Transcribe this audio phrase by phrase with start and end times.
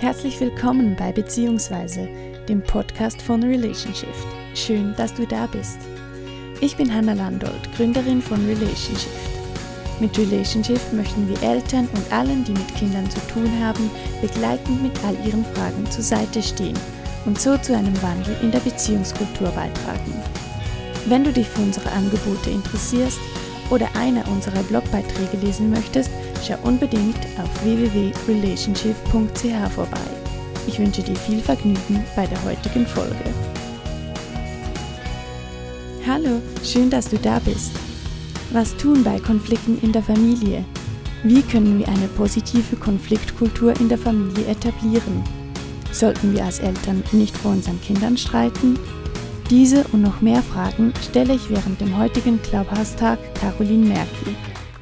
[0.00, 2.08] Herzlich willkommen bei Beziehungsweise,
[2.48, 4.14] dem Podcast von Relationship.
[4.54, 5.80] Schön, dass du da bist.
[6.60, 9.10] Ich bin Hanna Landolt, Gründerin von Relationship.
[9.98, 13.90] Mit Relationship möchten wir Eltern und allen, die mit Kindern zu tun haben,
[14.22, 16.78] begleitend mit all ihren Fragen zur Seite stehen
[17.26, 20.14] und so zu einem Wandel in der Beziehungskultur beitragen.
[21.06, 23.18] Wenn du dich für unsere Angebote interessierst
[23.68, 26.10] oder einer unserer Blogbeiträge lesen möchtest,
[26.46, 29.98] schau unbedingt auf www.relationship.ch vorbei.
[30.66, 33.24] Ich wünsche dir viel Vergnügen bei der heutigen Folge.
[36.06, 37.72] Hallo, schön, dass du da bist.
[38.50, 40.64] Was tun bei Konflikten in der Familie?
[41.22, 45.22] Wie können wir eine positive Konfliktkultur in der Familie etablieren?
[45.92, 48.78] Sollten wir als Eltern nicht vor unseren Kindern streiten?
[49.50, 54.34] Diese und noch mehr Fragen stelle ich während dem heutigen Clubhouse-Tag Caroline Merkel,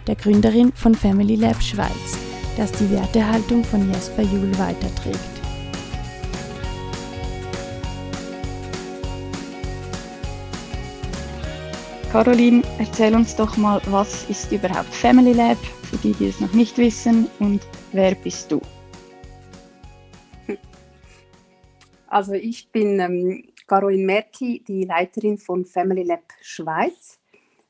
[0.07, 2.19] der Gründerin von Family Lab Schweiz,
[2.57, 5.19] das die Wertehaltung von Jesper Juhl weiterträgt.
[12.13, 15.59] Caroline, erzähl uns doch mal, was ist überhaupt Family Lab,
[15.91, 17.61] für die, die es noch nicht wissen, und
[17.93, 18.61] wer bist du?
[22.07, 27.16] Also ich bin ähm, Caroline Merki, die Leiterin von Family Lab Schweiz.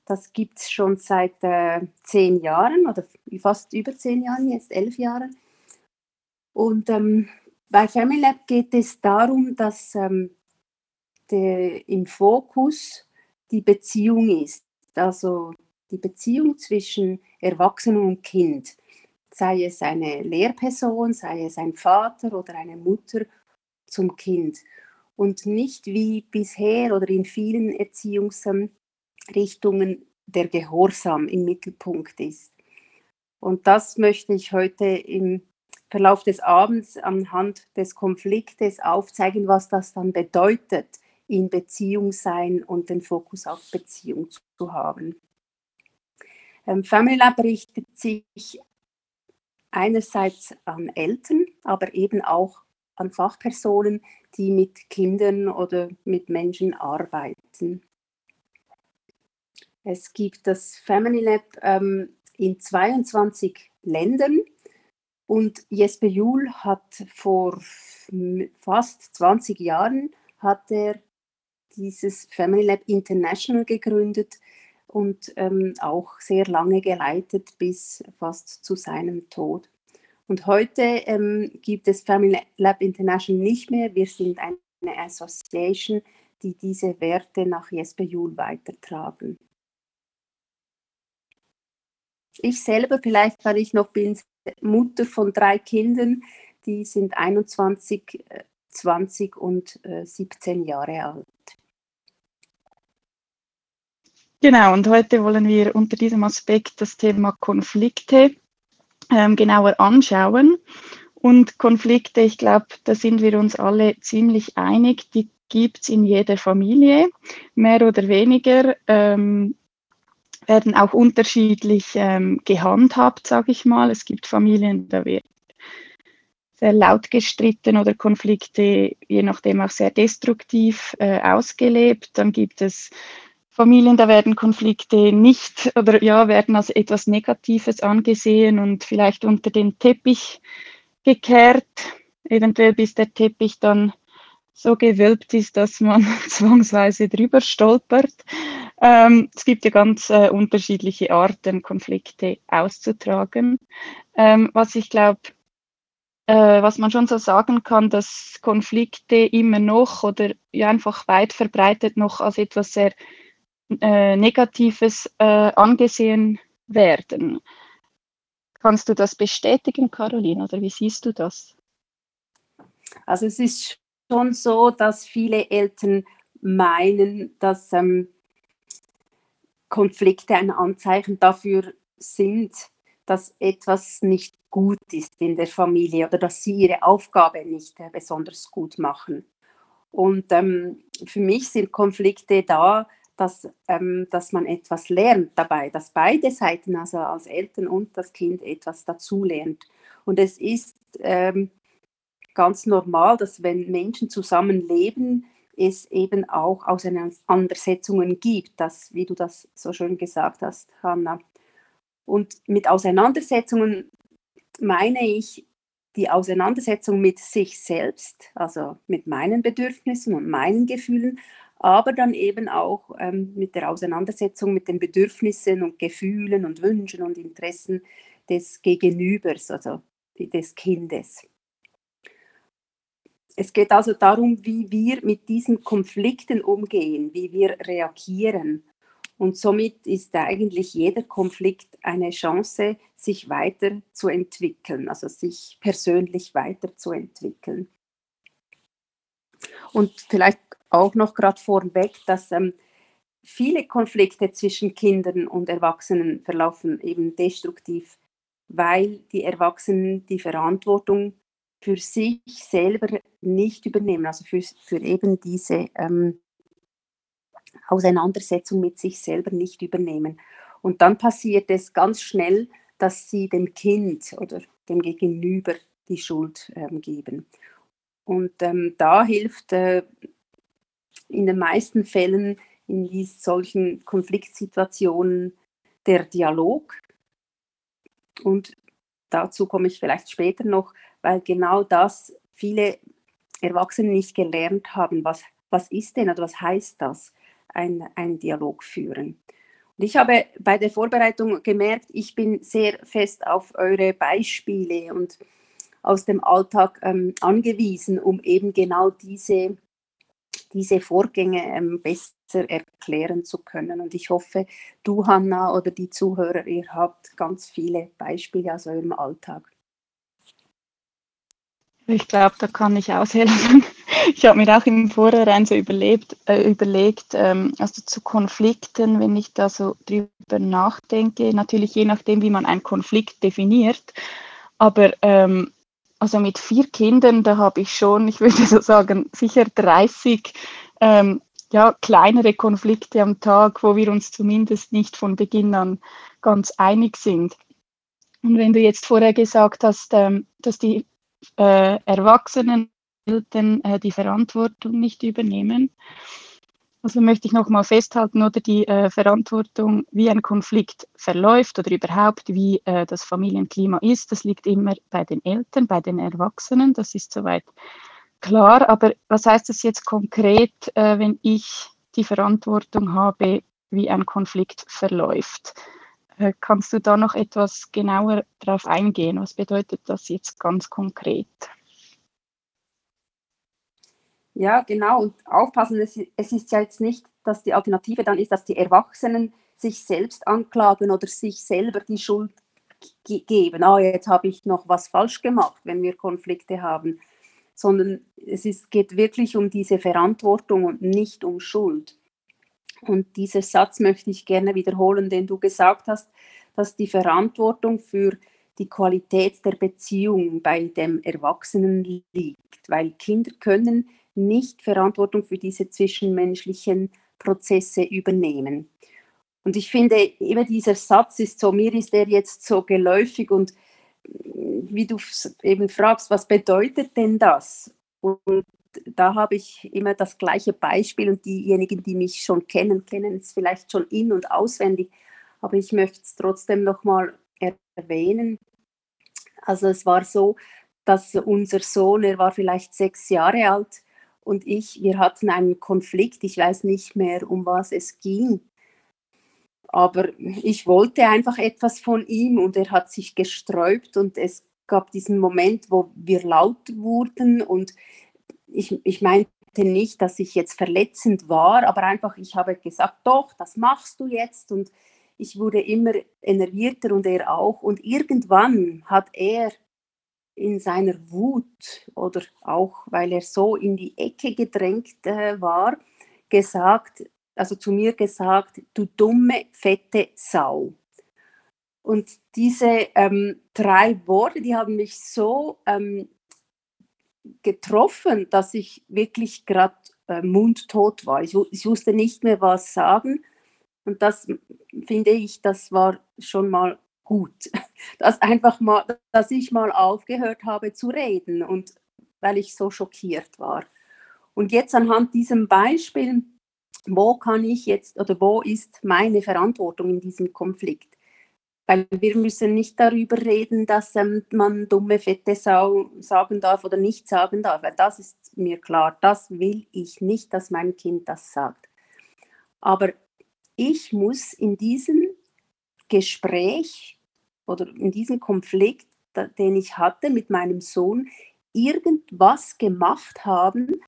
[0.07, 3.05] Das gibt es schon seit äh, zehn Jahren oder
[3.41, 5.29] fast über zehn Jahren, jetzt elf Jahre.
[6.53, 7.29] Und ähm,
[7.69, 10.31] bei Family Lab geht es darum, dass ähm,
[11.31, 13.05] der, im Fokus
[13.51, 14.65] die Beziehung ist.
[14.95, 15.53] Also
[15.91, 18.77] die Beziehung zwischen Erwachsenen und Kind.
[19.31, 23.27] Sei es eine Lehrperson, sei es ein Vater oder eine Mutter
[23.87, 24.59] zum Kind
[25.17, 27.71] und nicht wie bisher oder in vielen
[29.27, 32.53] Erziehungsrichtungen der Gehorsam im Mittelpunkt ist.
[33.41, 35.43] Und das möchte ich heute im
[35.89, 40.89] Verlauf des Abends anhand des Konfliktes aufzeigen, was das dann bedeutet,
[41.29, 44.29] in Beziehung sein und den Fokus auf Beziehung
[44.59, 45.17] zu haben.
[46.67, 48.61] Ähm, Family Lab richtet sich
[49.71, 52.63] einerseits an Eltern, aber eben auch
[52.97, 54.03] an Fachpersonen,
[54.37, 57.86] die mit Kindern oder mit Menschen arbeiten.
[59.89, 64.41] Es gibt das Family Lab ähm, in 22 Ländern
[65.27, 67.61] und Jesper Juhl hat vor
[68.59, 71.01] fast 20 Jahren hat er
[71.77, 74.41] dieses Family Lab International gegründet
[74.89, 79.71] und ähm, auch sehr lange geleitet bis fast zu seinem Tod.
[80.27, 83.95] Und heute ähm, gibt es Family Lab International nicht mehr.
[83.95, 86.03] Wir sind eine Association,
[86.43, 89.39] die diese Werte nach Jesper Juhl weitertragen.
[92.43, 94.19] Ich selber, vielleicht weil ich noch bin,
[94.61, 96.23] Mutter von drei Kindern,
[96.67, 98.25] die sind 21,
[98.69, 101.27] 20 und 17 äh, Jahre alt.
[104.43, 108.37] Genau, und heute wollen wir unter diesem Aspekt das Thema Konflikte
[109.11, 110.59] ähm, genauer anschauen.
[111.15, 116.05] Und Konflikte, ich glaube, da sind wir uns alle ziemlich einig, die gibt es in
[116.05, 117.09] jeder Familie,
[117.55, 118.77] mehr oder weniger.
[118.87, 119.57] Ähm,
[120.47, 123.91] werden auch unterschiedlich ähm, gehandhabt, sage ich mal.
[123.91, 125.25] Es gibt Familien, da wird
[126.55, 132.11] sehr laut gestritten oder Konflikte, je nachdem auch sehr destruktiv äh, ausgelebt.
[132.15, 132.91] Dann gibt es
[133.51, 139.51] Familien, da werden Konflikte nicht oder ja, werden als etwas Negatives angesehen und vielleicht unter
[139.51, 140.41] den Teppich
[141.05, 141.67] gekehrt,
[142.25, 143.93] eventuell bis der Teppich dann
[144.53, 148.13] so gewölbt ist, dass man zwangsweise drüber stolpert.
[148.81, 153.59] Ähm, es gibt ja ganz äh, unterschiedliche Arten, Konflikte auszutragen.
[154.15, 155.21] Ähm, was ich glaube,
[156.27, 161.33] äh, was man schon so sagen kann, dass Konflikte immer noch oder ja einfach weit
[161.33, 162.93] verbreitet noch als etwas sehr
[163.81, 167.41] äh, Negatives äh, angesehen werden.
[168.61, 171.57] Kannst du das bestätigen, Caroline, oder wie siehst du das?
[173.07, 173.79] Also es ist
[174.11, 176.05] schon so, dass viele Eltern
[176.41, 178.09] meinen, dass ähm,
[179.69, 182.53] Konflikte ein Anzeichen dafür sind,
[183.05, 187.91] dass etwas nicht gut ist in der Familie oder dass sie ihre Aufgabe nicht äh,
[187.93, 189.25] besonders gut machen.
[189.91, 195.91] Und ähm, für mich sind Konflikte da, dass, ähm, dass man etwas lernt dabei, dass
[195.91, 199.65] beide Seiten, also als Eltern und das Kind, etwas dazu lernt.
[200.05, 201.51] Und es ist ähm,
[202.35, 205.25] ganz normal, dass wenn Menschen zusammenleben,
[205.57, 211.19] es eben auch Auseinandersetzungen gibt, das, wie du das so schön gesagt hast, Hanna.
[212.05, 213.91] Und mit Auseinandersetzungen
[214.61, 215.47] meine ich,
[215.97, 221.19] die Auseinandersetzung mit sich selbst, also mit meinen Bedürfnissen und meinen Gefühlen,
[221.59, 227.03] aber dann eben auch ähm, mit der Auseinandersetzung mit den Bedürfnissen und Gefühlen und Wünschen
[227.03, 227.83] und Interessen
[228.29, 229.81] des Gegenübers, also
[230.19, 231.27] des Kindes.
[233.37, 238.65] Es geht also darum, wie wir mit diesen Konflikten umgehen, wie wir reagieren.
[239.19, 247.69] Und somit ist eigentlich jeder Konflikt eine Chance, sich weiterzuentwickeln, also sich persönlich weiterzuentwickeln.
[249.73, 250.41] Und vielleicht
[250.71, 252.55] auch noch gerade vorweg, dass ähm,
[253.23, 257.99] viele Konflikte zwischen Kindern und Erwachsenen verlaufen eben destruktiv,
[258.49, 261.15] weil die Erwachsenen die Verantwortung
[261.61, 266.21] für sich selber nicht übernehmen, also für, für eben diese ähm,
[267.69, 270.21] Auseinandersetzung mit sich selber nicht übernehmen.
[270.63, 275.55] Und dann passiert es ganz schnell, dass sie dem Kind oder dem Gegenüber
[275.89, 277.27] die Schuld ähm, geben.
[278.05, 279.83] Und ähm, da hilft äh,
[281.09, 285.37] in den meisten Fällen in solchen Konfliktsituationen
[285.87, 286.75] der Dialog.
[288.25, 288.57] Und
[289.11, 292.79] dazu komme ich vielleicht später noch, weil genau das viele
[293.41, 295.05] Erwachsene nicht gelernt haben.
[295.05, 297.13] Was, was ist denn oder was heißt das?
[297.57, 299.19] ein, einen Dialog führen.
[299.79, 305.19] Und ich habe bei der Vorbereitung gemerkt, ich bin sehr fest auf eure Beispiele und
[305.83, 309.57] aus dem Alltag ähm, angewiesen, um eben genau diese,
[310.53, 313.81] diese Vorgänge ähm, besser erklären zu können.
[313.81, 314.47] Und ich hoffe,
[314.83, 319.49] du, Hanna, oder die Zuhörer, ihr habt ganz viele Beispiele aus eurem Alltag.
[321.89, 323.65] Ich glaube, da kann ich aushelfen.
[324.15, 329.17] Ich habe mir auch im Vorhinein so überlebt, äh, überlegt, ähm, also zu Konflikten, wenn
[329.17, 333.95] ich da so drüber nachdenke, natürlich je nachdem, wie man einen Konflikt definiert,
[334.59, 335.53] aber ähm,
[335.99, 340.33] also mit vier Kindern, da habe ich schon, ich würde so sagen, sicher 30
[340.81, 341.21] ähm,
[341.53, 345.81] ja, kleinere Konflikte am Tag, wo wir uns zumindest nicht von Beginn an
[346.21, 347.37] ganz einig sind.
[348.23, 350.85] Und wenn du jetzt vorher gesagt hast, ähm, dass die
[351.37, 352.71] äh, Erwachsenen
[353.07, 355.71] Eltern äh, die Verantwortung nicht übernehmen.
[356.83, 362.29] Also möchte ich nochmal festhalten, oder die äh, Verantwortung, wie ein Konflikt verläuft oder überhaupt,
[362.29, 366.95] wie äh, das Familienklima ist, das liegt immer bei den Eltern, bei den Erwachsenen, das
[366.95, 367.45] ist soweit
[368.21, 368.69] klar.
[368.69, 374.65] Aber was heißt das jetzt konkret, äh, wenn ich die Verantwortung habe, wie ein Konflikt
[374.69, 375.55] verläuft?
[376.19, 379.21] Äh, kannst du da noch etwas genauer darauf eingehen?
[379.21, 381.29] Was bedeutet das jetzt ganz konkret?
[384.35, 385.03] Ja, genau.
[385.03, 389.33] Und aufpassen, es, ist ja jetzt nicht, dass die Alternative dann ist, dass die Erwachsenen
[389.57, 392.33] sich selbst anklagen oder sich selber die Schuld
[393.05, 393.63] geben.
[393.63, 397.01] Ah, jetzt habe ich noch was falsch gemacht, wenn wir Konflikte haben.
[397.55, 401.97] Sondern es ist, geht wirklich um diese Verantwortung und nicht um Schuld.
[402.83, 406.11] Und diesen Satz möchte ich gerne wiederholen, den du gesagt hast,
[406.55, 408.17] dass die Verantwortung für
[408.59, 415.69] die Qualität der Beziehung bei dem Erwachsenen liegt, weil Kinder können nicht Verantwortung für diese
[415.69, 418.69] zwischenmenschlichen Prozesse übernehmen.
[419.45, 423.53] Und ich finde, immer dieser Satz ist so, mir ist der jetzt so geläufig und
[424.05, 424.97] wie du
[425.43, 427.73] eben fragst, was bedeutet denn das?
[428.01, 428.45] Und
[428.85, 433.33] da habe ich immer das gleiche Beispiel und diejenigen, die mich schon kennen, kennen es
[433.33, 434.91] vielleicht schon in und auswendig,
[435.41, 437.19] aber ich möchte es trotzdem nochmal
[437.77, 438.39] erwähnen.
[439.43, 440.37] Also es war so,
[440.85, 443.83] dass unser Sohn, er war vielleicht sechs Jahre alt
[444.21, 448.41] und ich, wir hatten einen Konflikt, ich weiß nicht mehr, um was es ging.
[449.69, 454.91] Aber ich wollte einfach etwas von ihm und er hat sich gesträubt und es gab
[454.91, 457.73] diesen Moment, wo wir laut wurden und
[458.47, 463.33] ich, ich meinte nicht, dass ich jetzt verletzend war, aber einfach, ich habe gesagt, doch,
[463.35, 464.71] das machst du jetzt und
[465.19, 467.63] ich wurde immer enervierter und er auch.
[467.63, 469.51] Und irgendwann hat er
[470.35, 475.79] in seiner Wut oder auch weil er so in die Ecke gedrängt äh, war,
[476.29, 480.75] gesagt, also zu mir gesagt, du dumme, fette Sau.
[481.83, 486.09] Und diese ähm, drei Worte, die haben mich so ähm,
[487.43, 489.77] getroffen, dass ich wirklich gerade
[490.09, 491.23] äh, mundtot war.
[491.23, 493.25] Ich, ich, wusste nicht mehr, was sagen.
[493.85, 494.27] Und das
[494.87, 497.51] finde ich, das war schon mal gut.
[497.99, 501.75] Dass einfach mal, dass ich mal aufgehört habe zu reden und
[502.21, 503.65] weil ich so schockiert war.
[504.35, 506.23] Und jetzt anhand diesem Beispiel,
[506.87, 510.96] wo kann ich jetzt oder wo ist meine Verantwortung in diesem Konflikt?
[511.67, 516.77] Weil wir müssen nicht darüber reden, dass ähm, man dumme, fette Sau sagen darf oder
[516.77, 517.63] nicht sagen darf.
[517.63, 521.69] Weil das ist mir klar, das will ich nicht, dass mein Kind das sagt.
[522.61, 522.93] Aber
[523.57, 525.09] ich muss in diesem
[525.89, 526.99] Gespräch
[527.47, 528.87] oder in diesem Konflikt,
[529.39, 531.09] den ich hatte mit meinem Sohn,
[531.53, 533.81] irgendwas gemacht haben,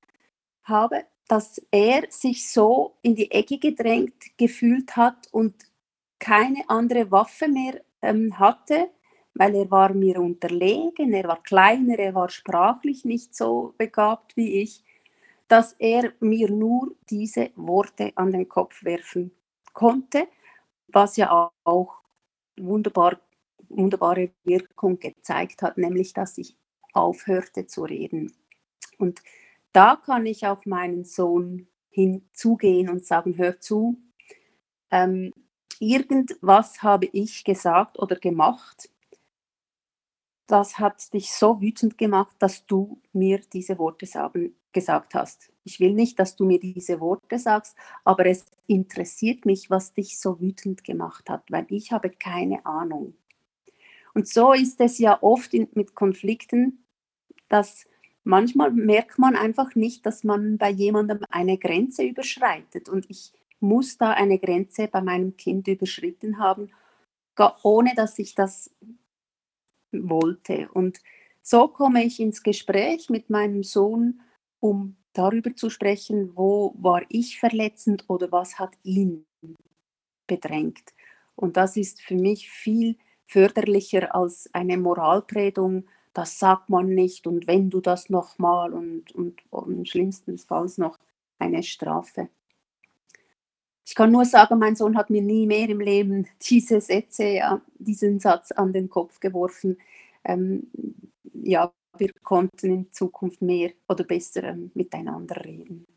[0.63, 5.53] habe, dass er sich so in die Ecke gedrängt gefühlt hat und
[6.19, 8.89] keine andere Waffe mehr ähm, hatte,
[9.33, 14.61] weil er war mir unterlegen, er war kleiner, er war sprachlich nicht so begabt wie
[14.61, 14.83] ich,
[15.47, 19.31] dass er mir nur diese Worte an den Kopf werfen
[19.73, 20.27] konnte,
[20.87, 22.01] was ja auch
[22.57, 23.19] wunderbar,
[23.69, 26.55] wunderbare Wirkung gezeigt hat, nämlich dass ich
[26.93, 28.33] aufhörte zu reden.
[28.97, 29.21] Und
[29.71, 33.97] da kann ich auf meinen Sohn hinzugehen und sagen, hör zu,
[34.91, 35.33] ähm,
[35.79, 38.89] irgendwas habe ich gesagt oder gemacht,
[40.47, 45.51] das hat dich so wütend gemacht, dass du mir diese Worte sagen, gesagt hast.
[45.63, 50.19] Ich will nicht, dass du mir diese Worte sagst, aber es interessiert mich, was dich
[50.19, 53.13] so wütend gemacht hat, weil ich habe keine Ahnung.
[54.13, 56.83] Und so ist es ja oft in, mit Konflikten,
[57.47, 57.85] dass
[58.23, 62.89] manchmal merkt man einfach nicht, dass man bei jemandem eine Grenze überschreitet.
[62.89, 66.71] Und ich muss da eine Grenze bei meinem Kind überschritten haben,
[67.63, 68.73] ohne dass ich das
[69.91, 70.69] wollte.
[70.73, 70.99] Und
[71.41, 74.21] so komme ich ins Gespräch mit meinem Sohn,
[74.59, 79.25] um darüber zu sprechen, wo war ich verletzend oder was hat ihn
[80.27, 80.93] bedrängt.
[81.35, 87.47] Und das ist für mich viel förderlicher als eine Moralprägung, das sagt man nicht und
[87.47, 90.97] wenn du das nochmal und, und, und schlimmstenfalls noch
[91.37, 92.29] eine Strafe.
[93.89, 97.41] Ich kann nur sagen, mein Sohn hat mir nie mehr im Leben diese Sätze,
[97.79, 99.77] diesen Satz an den Kopf geworfen.
[100.23, 100.67] Ähm,
[101.33, 105.87] ja, wir konnten in Zukunft mehr oder besser ähm, miteinander reden.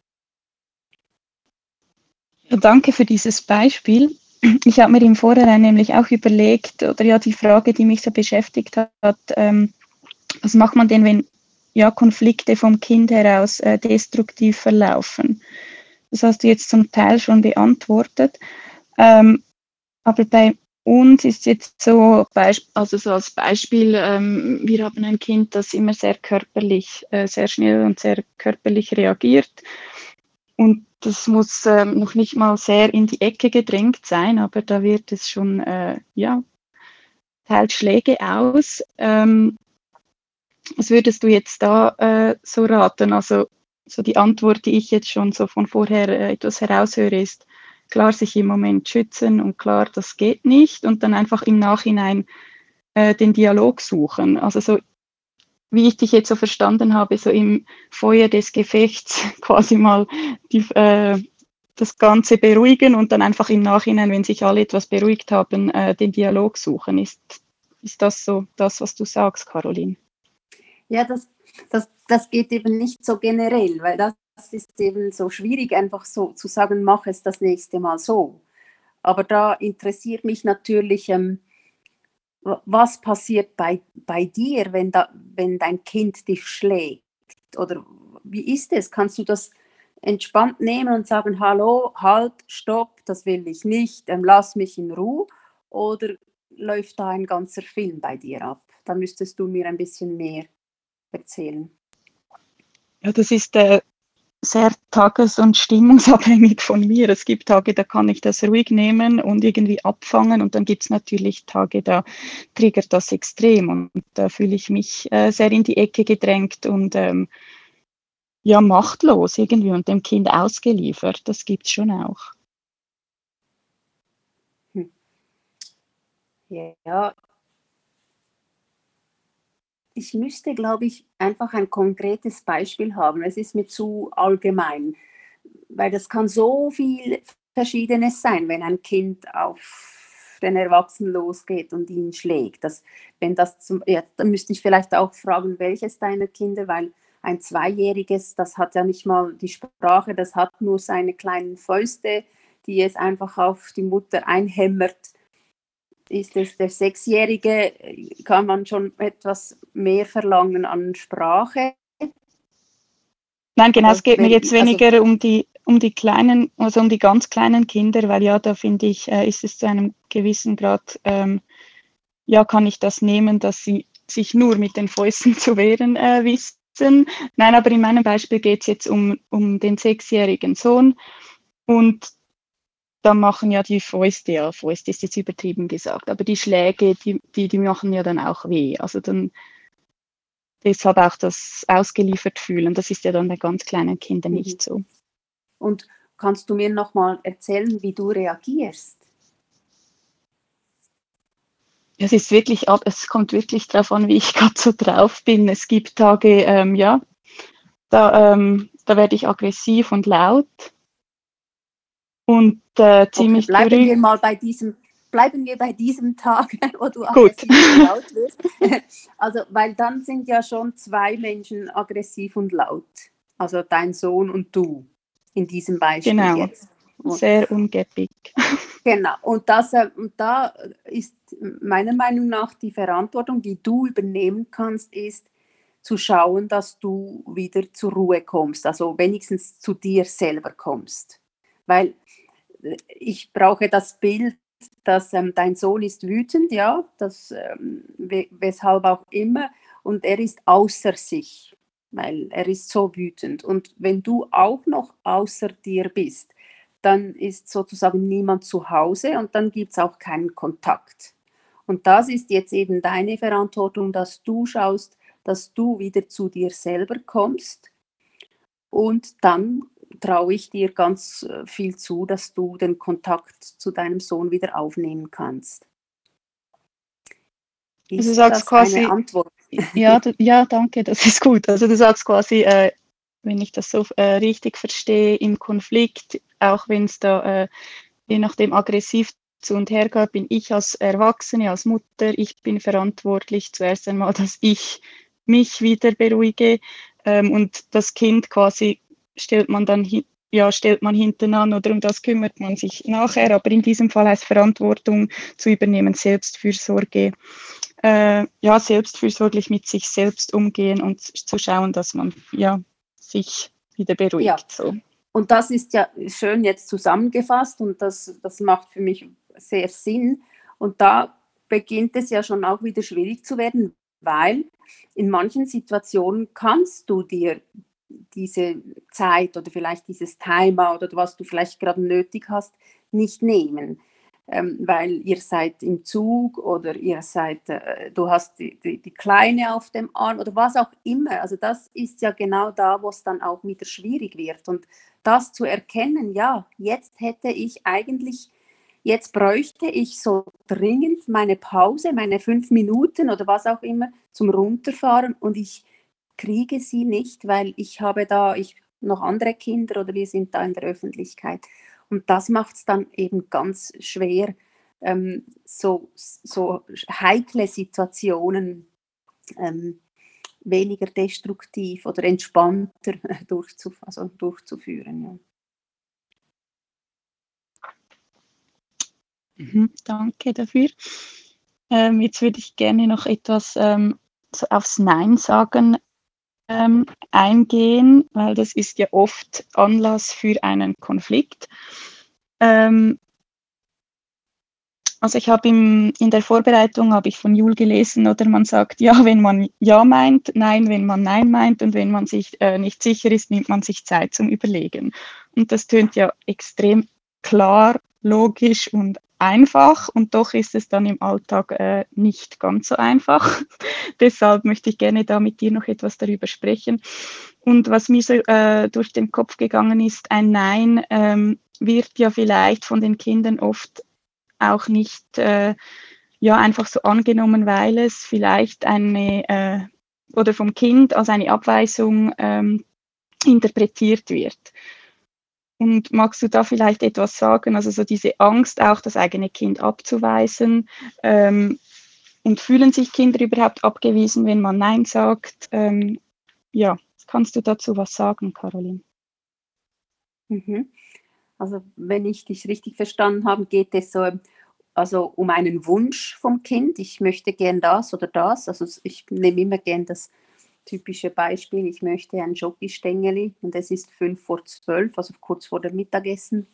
[2.44, 4.16] Ja, danke für dieses Beispiel.
[4.64, 8.10] Ich habe mir im Vorhinein nämlich auch überlegt, oder ja, die Frage, die mich so
[8.10, 9.74] beschäftigt hat, ähm,
[10.40, 11.26] was macht man denn, wenn
[11.74, 15.42] ja, Konflikte vom Kind heraus äh, destruktiv verlaufen?
[16.12, 18.38] Das hast du jetzt zum Teil schon beantwortet.
[18.98, 19.42] Ähm,
[20.04, 20.54] aber bei
[20.84, 22.26] uns ist jetzt so,
[22.74, 27.48] also so als Beispiel, ähm, wir haben ein Kind, das immer sehr körperlich, äh, sehr
[27.48, 29.50] schnell und sehr körperlich reagiert.
[30.56, 34.82] Und das muss ähm, noch nicht mal sehr in die Ecke gedrängt sein, aber da
[34.82, 36.42] wird es schon, äh, ja,
[37.46, 38.82] teilt Schläge aus.
[38.98, 39.56] Ähm,
[40.76, 43.12] was würdest du jetzt da äh, so raten?
[43.14, 43.48] Also
[43.86, 47.46] so die Antwort, die ich jetzt schon so von vorher äh, etwas heraushöre, ist
[47.90, 52.26] klar sich im Moment schützen und klar, das geht nicht und dann einfach im Nachhinein
[52.94, 54.38] äh, den Dialog suchen.
[54.38, 54.78] Also so
[55.70, 60.06] wie ich dich jetzt so verstanden habe, so im Feuer des Gefechts quasi mal
[60.52, 61.22] die, äh,
[61.76, 65.94] das Ganze beruhigen und dann einfach im Nachhinein, wenn sich alle etwas beruhigt haben, äh,
[65.94, 66.98] den Dialog suchen.
[66.98, 67.20] Ist,
[67.82, 69.96] ist das so das, was du sagst, Caroline?
[70.88, 71.26] Ja, das,
[71.70, 74.14] das das geht eben nicht so generell, weil das
[74.50, 78.42] ist eben so schwierig, einfach so zu sagen, mach es das nächste Mal so.
[79.02, 81.40] Aber da interessiert mich natürlich, ähm,
[82.42, 87.02] was passiert bei, bei dir, wenn, da, wenn dein Kind dich schlägt?
[87.56, 87.84] Oder
[88.24, 88.90] wie ist es?
[88.90, 89.50] Kannst du das
[90.02, 94.90] entspannt nehmen und sagen, hallo, halt, stopp, das will ich nicht, ähm, lass mich in
[94.90, 95.26] Ruhe?
[95.70, 96.16] Oder
[96.50, 98.62] läuft da ein ganzer Film bei dir ab?
[98.84, 100.44] Da müsstest du mir ein bisschen mehr
[101.12, 101.70] erzählen.
[103.02, 103.80] Ja, das ist äh,
[104.42, 107.08] sehr tages- und stimmungsabhängig von mir.
[107.08, 110.84] Es gibt Tage, da kann ich das ruhig nehmen und irgendwie abfangen und dann gibt
[110.84, 112.04] es natürlich Tage, da
[112.54, 116.94] triggert das extrem und da fühle ich mich äh, sehr in die Ecke gedrängt und
[116.96, 117.28] ähm,
[118.42, 121.28] ja, machtlos irgendwie und dem Kind ausgeliefert.
[121.28, 122.32] Das gibt es schon auch.
[124.74, 124.90] Hm.
[126.48, 127.14] Ja,
[129.94, 133.22] ich müsste, glaube ich, einfach ein konkretes Beispiel haben.
[133.22, 134.96] Es ist mir zu allgemein,
[135.68, 137.20] weil das kann so viel
[137.54, 142.64] Verschiedenes sein, wenn ein Kind auf den Erwachsenen losgeht und ihn schlägt.
[142.64, 142.82] Das,
[143.20, 147.40] wenn das zum, ja, dann müsste ich vielleicht auch fragen, welches deiner Kinder, weil ein
[147.40, 152.24] Zweijähriges, das hat ja nicht mal die Sprache, das hat nur seine kleinen Fäuste,
[152.66, 155.12] die es einfach auf die Mutter einhämmert
[156.12, 157.72] ist es der Sechsjährige,
[158.24, 161.74] kann man schon etwas mehr verlangen an Sprache.
[163.56, 166.80] Nein, genau, es geht mir jetzt also weniger also, um die um die kleinen, also
[166.80, 169.94] um die ganz kleinen Kinder, weil ja, da finde ich, äh, ist es zu einem
[170.08, 171.40] gewissen Grad ähm,
[172.26, 176.24] ja, kann ich das nehmen, dass sie sich nur mit den Fäusten zu wehren äh,
[176.24, 177.06] wissen.
[177.36, 180.94] Nein, aber in meinem Beispiel geht es jetzt um, um den sechsjährigen Sohn
[181.66, 182.08] und
[183.02, 187.20] da machen ja die Fäuste, ja, Fäuste ist jetzt übertrieben gesagt, aber die Schläge, die,
[187.34, 188.78] die, die machen ja dann auch weh.
[188.78, 189.32] Also dann
[190.64, 194.72] deshalb auch das ausgeliefert fühlen, das ist ja dann bei ganz kleinen Kindern nicht mhm.
[194.72, 194.84] so.
[195.58, 198.98] Und kannst du mir nochmal erzählen, wie du reagierst?
[201.98, 205.48] Es ist wirklich ab, es kommt wirklich darauf an, wie ich gerade so drauf bin.
[205.48, 207.00] Es gibt Tage, ähm, ja,
[207.90, 210.46] da, ähm, da werde ich aggressiv und laut
[212.24, 214.76] und äh, ziemlich okay, bleiben wir mal bei diesem
[215.12, 216.50] bleiben wir bei diesem Tag,
[216.80, 218.42] wo du aggressiv und laut wirst.
[219.18, 222.88] Also, weil dann sind ja schon zwei Menschen aggressiv und laut.
[223.38, 224.84] Also dein Sohn und du
[225.34, 226.36] in diesem Beispiel genau.
[226.36, 226.68] jetzt.
[226.98, 228.10] Und, Sehr ungeppig.
[228.84, 229.14] Genau.
[229.22, 230.52] Und, das, äh, und da
[230.86, 231.14] ist
[231.60, 235.30] meiner Meinung nach die Verantwortung, die du übernehmen kannst, ist
[235.82, 241.21] zu schauen, dass du wieder zur Ruhe kommst, also wenigstens zu dir selber kommst.
[241.72, 241.94] Weil
[242.62, 244.36] äh, ich brauche das Bild,
[244.84, 249.50] dass ähm, dein Sohn ist wütend, ja, das, ähm, weshalb auch immer,
[249.82, 251.56] und er ist außer sich,
[251.90, 253.42] weil er ist so wütend.
[253.42, 256.30] Und wenn du auch noch außer dir bist,
[256.82, 261.14] dann ist sozusagen niemand zu Hause und dann gibt es auch keinen Kontakt.
[261.66, 266.50] Und das ist jetzt eben deine Verantwortung, dass du schaust, dass du wieder zu dir
[266.50, 267.70] selber kommst.
[268.70, 269.62] Und dann
[270.00, 274.56] traue ich dir ganz äh, viel zu, dass du den Kontakt zu deinem Sohn wieder
[274.56, 275.66] aufnehmen kannst.
[277.88, 278.86] Ist also du sagst quasi,
[279.74, 281.48] Ja, ja, danke, das ist gut.
[281.48, 282.72] Also du sagst quasi, äh,
[283.22, 287.48] wenn ich das so äh, richtig verstehe, im Konflikt, auch wenn es da äh,
[288.06, 292.60] je nachdem aggressiv zu und her geht, bin ich als Erwachsene, als Mutter, ich bin
[292.60, 294.80] verantwortlich zuerst einmal, dass ich
[295.26, 296.60] mich wieder beruhige
[297.04, 298.80] ähm, und das Kind quasi
[299.16, 299.86] stellt man dann
[300.34, 303.34] ja, stellt man hinten an oder um das kümmert man sich nachher.
[303.34, 307.12] Aber in diesem Fall heißt Verantwortung zu übernehmen, Selbstfürsorge,
[307.82, 312.60] äh, ja, selbstfürsorglich mit sich selbst umgehen und zu schauen, dass man ja,
[312.98, 314.26] sich wieder beruhigt.
[314.26, 314.38] Ja.
[314.48, 314.74] So.
[315.12, 320.22] Und das ist ja schön jetzt zusammengefasst und das, das macht für mich sehr Sinn.
[320.56, 324.46] Und da beginnt es ja schon auch wieder schwierig zu werden, weil
[324.94, 327.42] in manchen Situationen kannst du dir
[328.14, 332.54] diese Zeit oder vielleicht dieses Timer oder was du vielleicht gerade nötig hast,
[332.90, 333.80] nicht nehmen.
[334.28, 338.92] Ähm, weil ihr seid im Zug oder ihr seid, äh, du hast die, die, die,
[338.92, 341.20] Kleine auf dem Arm oder was auch immer.
[341.20, 344.48] Also das ist ja genau da, wo es dann auch wieder schwierig wird.
[344.48, 344.66] Und
[345.02, 348.30] das zu erkennen, ja, jetzt hätte ich eigentlich,
[348.84, 354.30] jetzt bräuchte ich so dringend meine Pause, meine fünf Minuten oder was auch immer zum
[354.30, 355.64] Runterfahren und ich
[356.22, 360.44] kriege sie nicht, weil ich habe da ich noch andere Kinder oder wir sind da
[360.44, 361.40] in der Öffentlichkeit.
[361.90, 364.34] Und das macht es dann eben ganz schwer,
[364.80, 368.68] ähm, so, so heikle Situationen
[369.36, 369.80] ähm,
[370.44, 372.94] weniger destruktiv oder entspannter
[373.26, 375.02] durchzuf also durchzuführen.
[375.02, 375.18] Ja.
[379.44, 380.68] Mhm, danke dafür.
[381.70, 383.98] Ähm, jetzt würde ich gerne noch etwas ähm,
[384.50, 385.78] aufs Nein sagen
[386.52, 391.48] ähm, eingehen, weil das ist ja oft Anlass für einen Konflikt.
[392.40, 392.98] Ähm,
[395.00, 399.04] also ich habe in der Vorbereitung habe ich von Jul gelesen, oder man sagt ja,
[399.04, 402.82] wenn man ja meint, nein, wenn man nein meint und wenn man sich äh, nicht
[402.82, 404.92] sicher ist, nimmt man sich Zeit zum Überlegen.
[405.34, 406.86] Und das tönt ja extrem
[407.22, 412.76] klar, logisch und einfach und doch ist es dann im Alltag äh, nicht ganz so
[412.76, 413.40] einfach.
[414.00, 416.82] Deshalb möchte ich gerne da mit dir noch etwas darüber sprechen.
[417.40, 422.10] Und was mir so äh, durch den Kopf gegangen ist, ein Nein ähm, wird ja
[422.10, 423.84] vielleicht von den Kindern oft
[424.40, 425.54] auch nicht äh,
[426.18, 429.60] ja einfach so angenommen, weil es vielleicht eine äh,
[430.14, 432.64] oder vom Kind als eine Abweisung ähm,
[433.24, 434.52] interpretiert wird.
[435.62, 437.54] Und magst du da vielleicht etwas sagen?
[437.54, 440.68] Also so diese Angst, auch das eigene Kind abzuweisen.
[441.04, 441.60] Ähm,
[442.24, 445.48] und fühlen sich Kinder überhaupt abgewiesen, wenn man Nein sagt?
[445.52, 446.00] Ähm,
[446.50, 448.80] ja, kannst du dazu was sagen, Caroline?
[450.28, 450.72] Mhm.
[451.38, 454.04] Also wenn ich dich richtig verstanden habe, geht es so
[454.74, 456.80] also um einen Wunsch vom Kind.
[456.80, 458.48] Ich möchte gern das oder das.
[458.48, 460.10] Also ich nehme immer gern das
[460.64, 465.60] typische Beispiel, ich möchte ein Schokistängeli und es ist fünf vor zwölf, also kurz vor
[465.60, 466.46] dem Mittagessen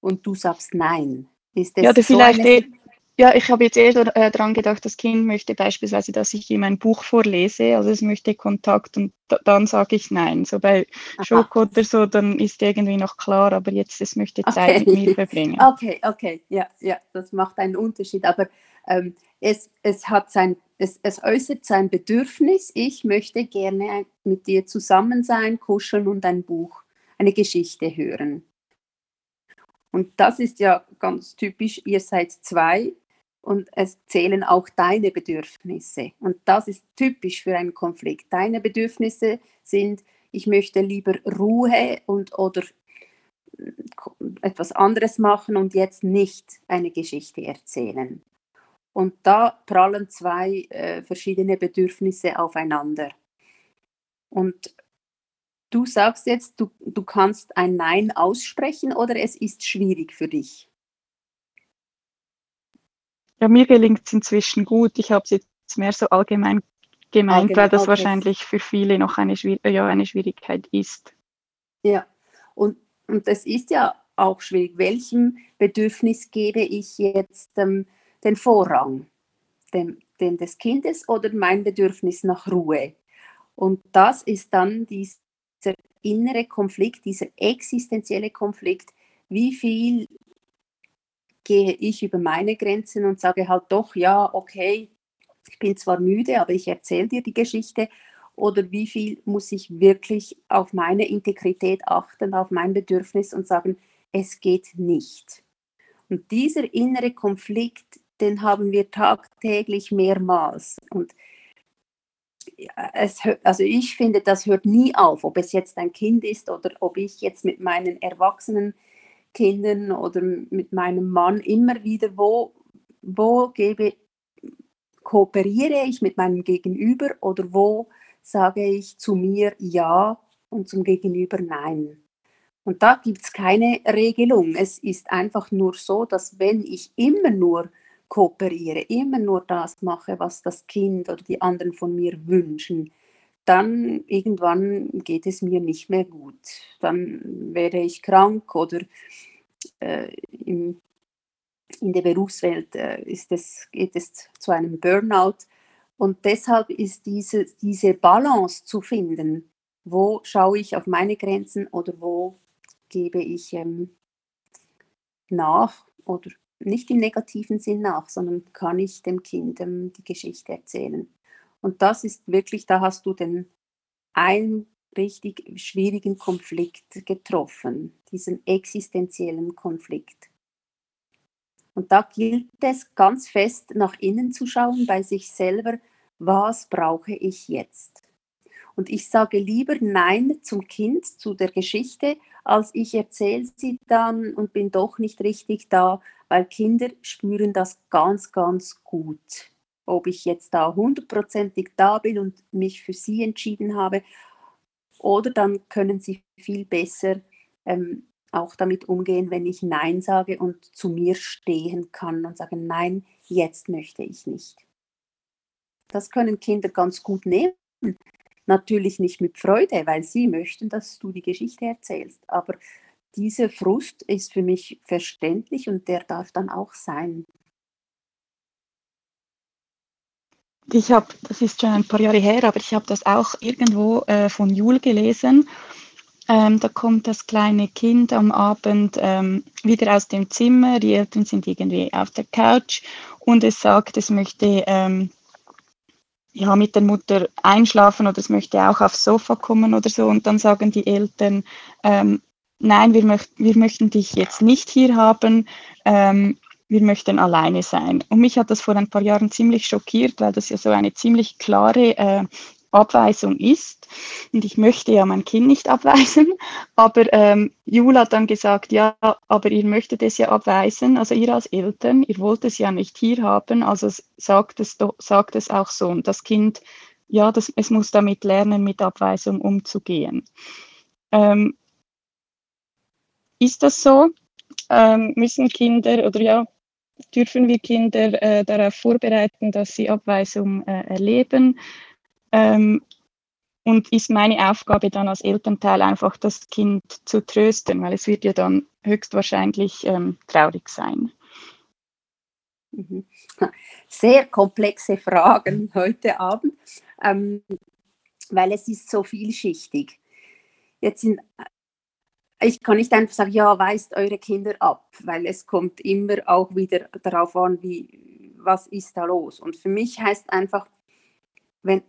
[0.00, 1.26] und du sagst nein.
[1.54, 2.64] Ist das ja, oder so vielleicht, eine...
[3.18, 6.62] ja, ich habe jetzt eher äh, daran gedacht, das Kind möchte beispielsweise, dass ich ihm
[6.62, 9.12] ein Buch vorlese, also es möchte Kontakt und
[9.44, 10.44] dann sage ich nein.
[10.44, 11.24] So bei Aha.
[11.24, 14.90] Schoko oder so, dann ist irgendwie noch klar, aber jetzt es möchte Zeit okay.
[14.90, 15.58] mit mir verbringen.
[15.72, 18.24] Okay, okay, ja, ja, das macht einen Unterschied.
[18.24, 18.48] Aber
[18.86, 24.66] ähm, es, es hat sein, es, es äußert sein Bedürfnis, ich möchte gerne mit dir
[24.66, 26.82] zusammen sein, kuscheln und ein Buch,
[27.18, 28.44] eine Geschichte hören.
[29.90, 32.92] Und das ist ja ganz typisch, ihr seid zwei
[33.40, 36.12] und es zählen auch deine Bedürfnisse.
[36.20, 38.26] Und das ist typisch für einen Konflikt.
[38.30, 42.62] Deine Bedürfnisse sind, ich möchte lieber Ruhe und oder
[44.42, 48.22] etwas anderes machen und jetzt nicht eine Geschichte erzählen.
[48.98, 53.10] Und da prallen zwei äh, verschiedene Bedürfnisse aufeinander.
[54.28, 54.74] Und
[55.70, 60.68] du sagst jetzt, du, du kannst ein Nein aussprechen oder es ist schwierig für dich?
[63.40, 64.98] Ja, mir gelingt es inzwischen gut.
[64.98, 66.60] Ich habe es jetzt mehr so allgemein
[67.12, 67.90] gemeint, allgemein, weil das okay.
[67.90, 71.14] wahrscheinlich für viele noch eine, ja, eine Schwierigkeit ist.
[71.84, 72.04] Ja,
[72.56, 74.76] und, und das ist ja auch schwierig.
[74.76, 77.86] Welchem Bedürfnis gebe ich jetzt ähm,
[78.24, 79.06] den Vorrang?
[79.72, 82.94] Dem, dem des Kindes oder mein Bedürfnis nach Ruhe?
[83.54, 88.90] Und das ist dann dieser innere Konflikt, dieser existenzielle Konflikt.
[89.28, 90.08] Wie viel
[91.44, 94.90] gehe ich über meine Grenzen und sage halt doch, ja, okay,
[95.48, 97.88] ich bin zwar müde, aber ich erzähle dir die Geschichte.
[98.36, 103.78] Oder wie viel muss ich wirklich auf meine Integrität achten, auf mein Bedürfnis und sagen,
[104.12, 105.42] es geht nicht.
[106.08, 110.76] Und dieser innere Konflikt, den haben wir tagtäglich mehrmals.
[110.90, 111.12] Und
[112.94, 116.70] es, also ich finde, das hört nie auf, ob es jetzt ein Kind ist oder
[116.80, 118.74] ob ich jetzt mit meinen Erwachsenen
[119.34, 122.54] Kindern oder mit meinem Mann immer wieder, wo,
[123.02, 123.94] wo gebe,
[125.02, 127.88] kooperiere ich mit meinem Gegenüber oder wo
[128.22, 132.02] sage ich zu mir Ja und zum Gegenüber Nein.
[132.64, 134.54] Und da gibt es keine Regelung.
[134.54, 137.70] Es ist einfach nur so, dass wenn ich immer nur
[138.08, 142.90] kooperiere, immer nur das mache, was das Kind oder die anderen von mir wünschen,
[143.44, 146.38] dann irgendwann geht es mir nicht mehr gut.
[146.80, 148.80] Dann werde ich krank oder
[149.80, 150.80] äh, im,
[151.80, 155.46] in der Berufswelt äh, ist es, geht es zu einem Burnout.
[155.96, 159.50] Und deshalb ist diese, diese Balance zu finden,
[159.84, 162.38] wo schaue ich auf meine Grenzen oder wo
[162.88, 163.96] gebe ich ähm,
[165.30, 170.52] nach oder nicht im negativen Sinn nach, sondern kann ich dem Kind ähm, die Geschichte
[170.52, 171.08] erzählen.
[171.60, 173.48] Und das ist wirklich, da hast du den
[174.12, 174.66] einen
[174.96, 180.28] richtig schwierigen Konflikt getroffen, diesen existenziellen Konflikt.
[181.74, 185.78] Und da gilt es ganz fest nach innen zu schauen, bei sich selber,
[186.18, 188.02] was brauche ich jetzt?
[188.74, 194.34] Und ich sage lieber Nein zum Kind, zu der Geschichte, als ich erzähle sie dann
[194.34, 199.52] und bin doch nicht richtig da, weil Kinder spüren das ganz, ganz gut.
[199.86, 204.02] Ob ich jetzt da hundertprozentig da bin und mich für sie entschieden habe
[204.98, 207.20] oder dann können sie viel besser
[207.64, 212.66] ähm, auch damit umgehen, wenn ich Nein sage und zu mir stehen kann und sagen,
[212.66, 214.56] nein, jetzt möchte ich nicht.
[215.88, 217.54] Das können Kinder ganz gut nehmen.
[218.46, 222.22] Natürlich nicht mit Freude, weil sie möchten, dass du die Geschichte erzählst.
[222.28, 222.54] Aber
[223.16, 227.26] dieser Frust ist für mich verständlich und der darf dann auch sein.
[230.70, 234.00] Ich habe, das ist schon ein paar Jahre her, aber ich habe das auch irgendwo
[234.02, 235.48] äh, von Jul gelesen.
[236.28, 241.24] Ähm, da kommt das kleine Kind am Abend ähm, wieder aus dem Zimmer, die Eltern
[241.24, 242.82] sind irgendwie auf der Couch
[243.20, 245.10] und es sagt, es möchte ähm,
[246.34, 250.26] ja, mit der Mutter einschlafen oder es möchte auch aufs Sofa kommen oder so und
[250.26, 251.44] dann sagen die Eltern,
[251.82, 252.20] ähm,
[252.58, 255.48] nein, wir, möcht wir möchten dich jetzt nicht hier haben,
[255.84, 258.04] ähm, wir möchten alleine sein.
[258.08, 260.92] Und mich hat das vor ein paar Jahren ziemlich schockiert, weil das ja so eine
[260.92, 262.24] ziemlich klare äh,
[262.70, 263.88] Abweisung ist.
[264.32, 266.34] Und ich möchte ja mein Kind nicht abweisen.
[266.76, 268.96] Aber ähm, Jula hat dann gesagt, ja,
[269.28, 272.98] aber ihr möchtet es ja abweisen, also ihr als Eltern, ihr wollt es ja nicht
[272.98, 275.88] hier haben, also sagt es, doch, sagt es auch so.
[275.88, 276.60] Und das Kind,
[277.08, 280.24] ja, das, es muss damit lernen, mit Abweisung umzugehen.
[281.10, 281.54] Ähm,
[283.38, 284.10] ist das so?
[284.70, 286.44] Ähm, müssen Kinder oder ja,
[287.14, 291.58] dürfen wir Kinder äh, darauf vorbereiten, dass sie Abweisung äh, erleben.
[292.32, 292.82] Ähm,
[293.64, 298.24] und ist meine Aufgabe dann als Elternteil einfach das Kind zu trösten, weil es wird
[298.24, 301.12] ja dann höchstwahrscheinlich ähm, traurig sein.
[302.72, 303.04] Mhm.
[303.88, 306.54] Sehr komplexe Fragen heute Abend,
[307.02, 307.42] ähm,
[308.30, 310.00] weil es ist so vielschichtig.
[310.80, 311.20] Jetzt sind,
[312.40, 316.54] ich kann nicht einfach sagen, ja, weist eure Kinder ab, weil es kommt immer auch
[316.54, 319.40] wieder darauf an, wie, was ist da los.
[319.40, 320.66] Und für mich heißt einfach,
[321.62, 321.82] wenn,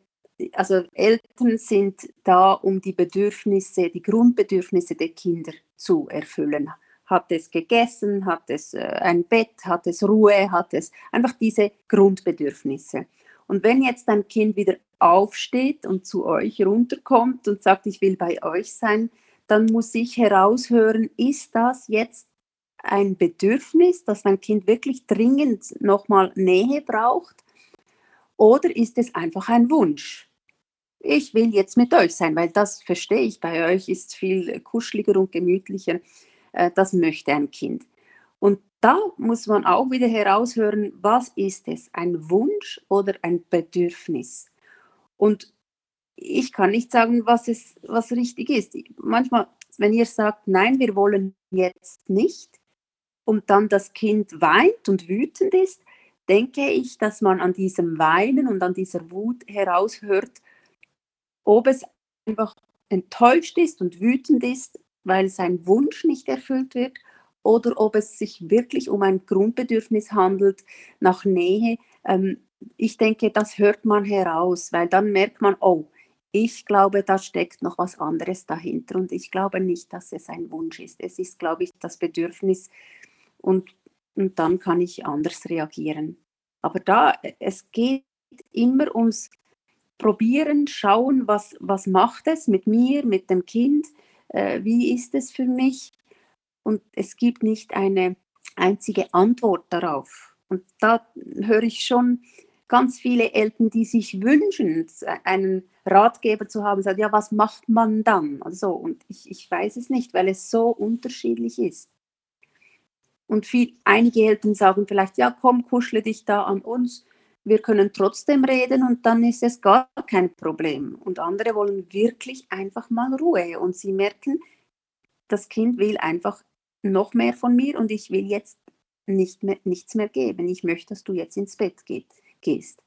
[0.54, 6.72] also Eltern sind da, um die Bedürfnisse, die Grundbedürfnisse der Kinder zu erfüllen
[7.10, 11.72] hat es gegessen, hat es äh, ein Bett, hat es Ruhe, hat es einfach diese
[11.88, 13.08] Grundbedürfnisse.
[13.48, 18.16] Und wenn jetzt ein Kind wieder aufsteht und zu euch runterkommt und sagt, ich will
[18.16, 19.10] bei euch sein,
[19.50, 22.28] dann muss ich heraushören, ist das jetzt
[22.78, 27.44] ein Bedürfnis, dass mein Kind wirklich dringend nochmal Nähe braucht?
[28.38, 30.30] Oder ist es einfach ein Wunsch?
[31.00, 35.20] Ich will jetzt mit euch sein, weil das verstehe ich bei euch, ist viel kuscheliger
[35.20, 36.00] und gemütlicher.
[36.52, 37.86] Äh, das möchte ein Kind.
[38.40, 44.52] Und da muss man auch wieder heraushören, was ist es, ein Wunsch oder ein Bedürfnis?
[45.18, 45.54] Und
[46.21, 48.75] ich kann nicht sagen, was, es, was richtig ist.
[48.97, 52.60] Manchmal, wenn ihr sagt, nein, wir wollen jetzt nicht,
[53.25, 55.84] und dann das Kind weint und wütend ist,
[56.27, 60.32] denke ich, dass man an diesem Weinen und an dieser Wut heraushört,
[61.43, 61.84] ob es
[62.25, 62.55] einfach
[62.89, 66.97] enttäuscht ist und wütend ist weil sein Wunsch nicht erfüllt wird
[67.43, 70.63] oder ob es sich wirklich um ein Grundbedürfnis handelt
[70.99, 71.77] nach Nähe.
[72.05, 72.38] Ähm,
[72.77, 75.86] ich denke, das hört man heraus, weil dann merkt man, oh,
[76.32, 80.52] ich glaube, da steckt noch was anderes dahinter und ich glaube nicht, dass es ein
[80.52, 81.02] Wunsch ist.
[81.02, 82.70] Es ist, glaube ich, das Bedürfnis
[83.38, 83.76] und,
[84.15, 86.18] und dann kann ich anders reagieren.
[86.62, 88.04] Aber da, es geht
[88.52, 89.30] immer ums
[89.98, 93.86] Probieren, schauen, was, was macht es mit mir, mit dem Kind,
[94.30, 95.92] äh, wie ist es für mich?
[96.63, 98.15] Und es gibt nicht eine
[98.56, 100.38] einzige Antwort darauf.
[100.48, 102.22] Und da höre ich schon
[102.69, 104.88] ganz viele Eltern, die sich wünschen,
[105.25, 108.41] einen Ratgeber zu haben, sagen, ja, was macht man dann?
[108.41, 111.89] Also, und ich, ich weiß es nicht, weil es so unterschiedlich ist.
[113.27, 117.05] Und viel, einige Eltern sagen vielleicht, ja, komm, kuschle dich da an uns
[117.49, 120.95] wir können trotzdem reden und dann ist es gar kein Problem.
[120.95, 124.39] Und andere wollen wirklich einfach mal Ruhe und sie merken,
[125.27, 126.43] das Kind will einfach
[126.82, 128.60] noch mehr von mir und ich will jetzt
[129.05, 130.47] nicht mehr, nichts mehr geben.
[130.47, 132.08] Ich möchte, dass du jetzt ins Bett geht,
[132.41, 132.82] gehst.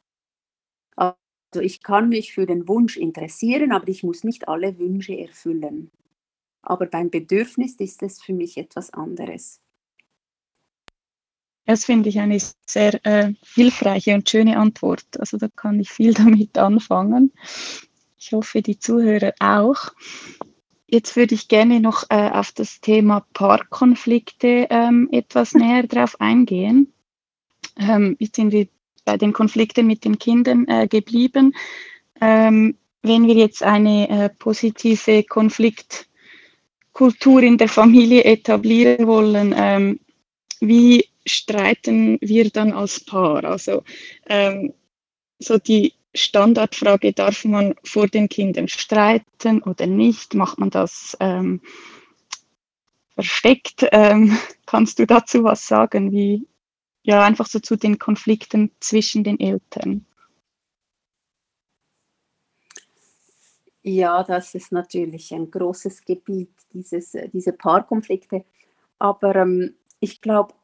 [0.97, 5.91] Also ich kann mich für den Wunsch interessieren, aber ich muss nicht alle Wünsche erfüllen.
[6.63, 9.61] Aber beim Bedürfnis ist es für mich etwas anderes.
[11.65, 15.07] Das finde ich eine sehr äh, hilfreiche und schöne Antwort.
[15.19, 17.33] Also da kann ich viel damit anfangen.
[18.19, 19.93] Ich hoffe, die Zuhörer auch.
[20.87, 26.93] Jetzt würde ich gerne noch äh, auf das Thema Paarkonflikte ähm, etwas näher drauf eingehen.
[27.79, 28.69] Ähm, jetzt sind wir
[29.05, 31.55] bei den Konflikten mit den Kindern äh, geblieben.
[32.21, 40.01] Ähm, wenn wir jetzt eine äh, positive Konfliktkultur in der Familie etablieren wollen, ähm,
[40.61, 43.45] wie streiten wir dann als Paar?
[43.45, 43.83] Also
[44.29, 44.73] ähm,
[45.39, 50.35] so die Standardfrage, darf man vor den Kindern streiten oder nicht?
[50.35, 51.61] Macht man das ähm,
[53.15, 53.87] versteckt?
[53.93, 54.37] Ähm,
[54.67, 56.13] kannst du dazu was sagen?
[56.13, 56.47] Wie,
[57.03, 60.07] ja, einfach so zu den Konflikten zwischen den Eltern.
[63.85, 68.45] Ja, das ist natürlich ein großes Gebiet, dieses, diese Paarkonflikte.
[69.01, 70.55] Aber ähm, ich glaube,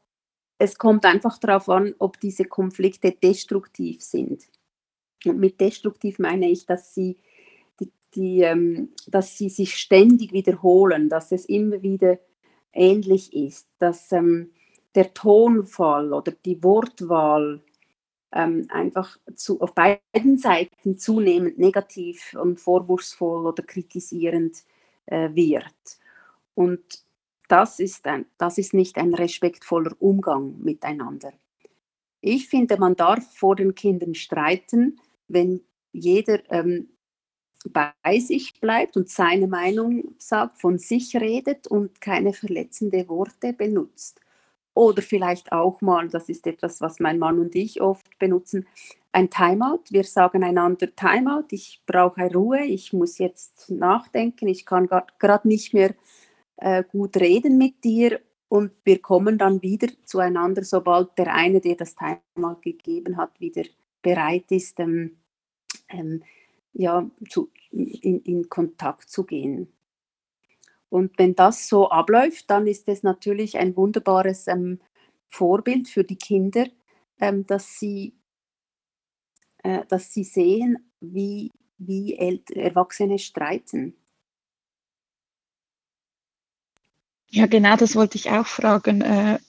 [0.57, 4.45] es kommt einfach darauf an, ob diese Konflikte destruktiv sind.
[5.25, 7.17] Und mit destruktiv meine ich, dass sie,
[7.81, 12.19] die, die, ähm, dass sie sich ständig wiederholen, dass es immer wieder
[12.71, 14.51] ähnlich ist, dass ähm,
[14.95, 17.61] der Tonfall oder die Wortwahl
[18.31, 24.63] ähm, einfach zu, auf beiden Seiten zunehmend negativ und vorwurfsvoll oder kritisierend
[25.05, 25.73] äh, wird.
[26.53, 26.81] Und
[27.47, 31.33] das ist, ein, das ist nicht ein respektvoller Umgang miteinander.
[32.21, 36.89] Ich finde, man darf vor den Kindern streiten, wenn jeder ähm,
[37.69, 44.21] bei sich bleibt und seine Meinung sagt, von sich redet und keine verletzende Worte benutzt.
[44.73, 48.65] Oder vielleicht auch mal, das ist etwas, was mein Mann und ich oft benutzen,
[49.11, 49.83] ein Timeout.
[49.89, 55.73] Wir sagen einander Timeout, ich brauche Ruhe, ich muss jetzt nachdenken, ich kann gerade nicht
[55.73, 55.95] mehr
[56.57, 61.75] äh, gut reden mit dir und wir kommen dann wieder zueinander, sobald der eine, der
[61.75, 63.63] das Thema gegeben hat, wieder
[64.01, 65.17] bereit ist, ähm,
[65.89, 66.23] ähm,
[66.73, 69.71] ja, zu, in, in Kontakt zu gehen.
[70.89, 74.79] Und wenn das so abläuft, dann ist es natürlich ein wunderbares ähm,
[75.29, 76.65] Vorbild für die Kinder,
[77.19, 78.13] ähm, dass, sie,
[79.63, 83.95] äh, dass sie sehen, wie, wie Erwachsene streiten.
[87.31, 89.01] Ja, genau, das wollte ich auch fragen.
[89.01, 89.39] Äh,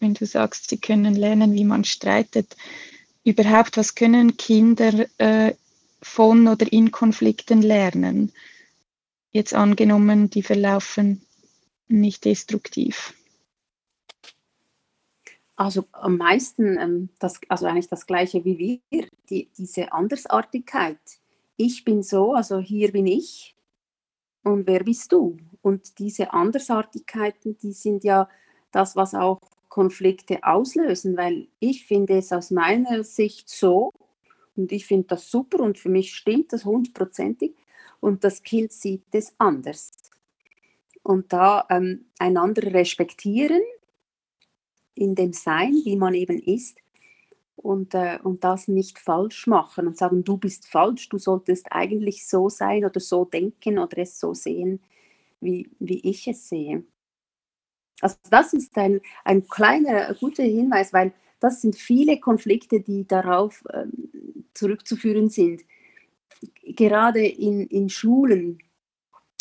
[0.00, 2.56] wenn du sagst, sie können lernen, wie man streitet,
[3.24, 5.54] überhaupt, was können Kinder äh,
[6.02, 8.32] von oder in Konflikten lernen?
[9.36, 11.20] Jetzt angenommen, die verlaufen
[11.88, 13.12] nicht destruktiv.
[15.56, 20.98] Also am meisten, ähm, das, also eigentlich das gleiche wie wir, die, diese Andersartigkeit.
[21.58, 23.54] Ich bin so, also hier bin ich
[24.42, 25.36] und wer bist du?
[25.60, 28.30] Und diese Andersartigkeiten, die sind ja
[28.72, 33.92] das, was auch Konflikte auslösen, weil ich finde es aus meiner Sicht so
[34.56, 37.54] und ich finde das super und für mich stimmt das hundertprozentig
[38.00, 39.92] und das Kind sieht es anders.
[41.02, 43.62] Und da ähm, einander respektieren
[44.94, 46.78] in dem Sein, wie man eben ist
[47.56, 52.26] und, äh, und das nicht falsch machen und sagen, du bist falsch, du solltest eigentlich
[52.26, 54.80] so sein oder so denken oder es so sehen,
[55.40, 56.84] wie, wie ich es sehe.
[58.00, 63.64] Also das ist ein, ein kleiner, guter Hinweis, weil das sind viele Konflikte, die darauf
[63.72, 64.10] ähm,
[64.54, 65.62] zurückzuführen sind.
[66.62, 68.58] Gerade in, in Schulen.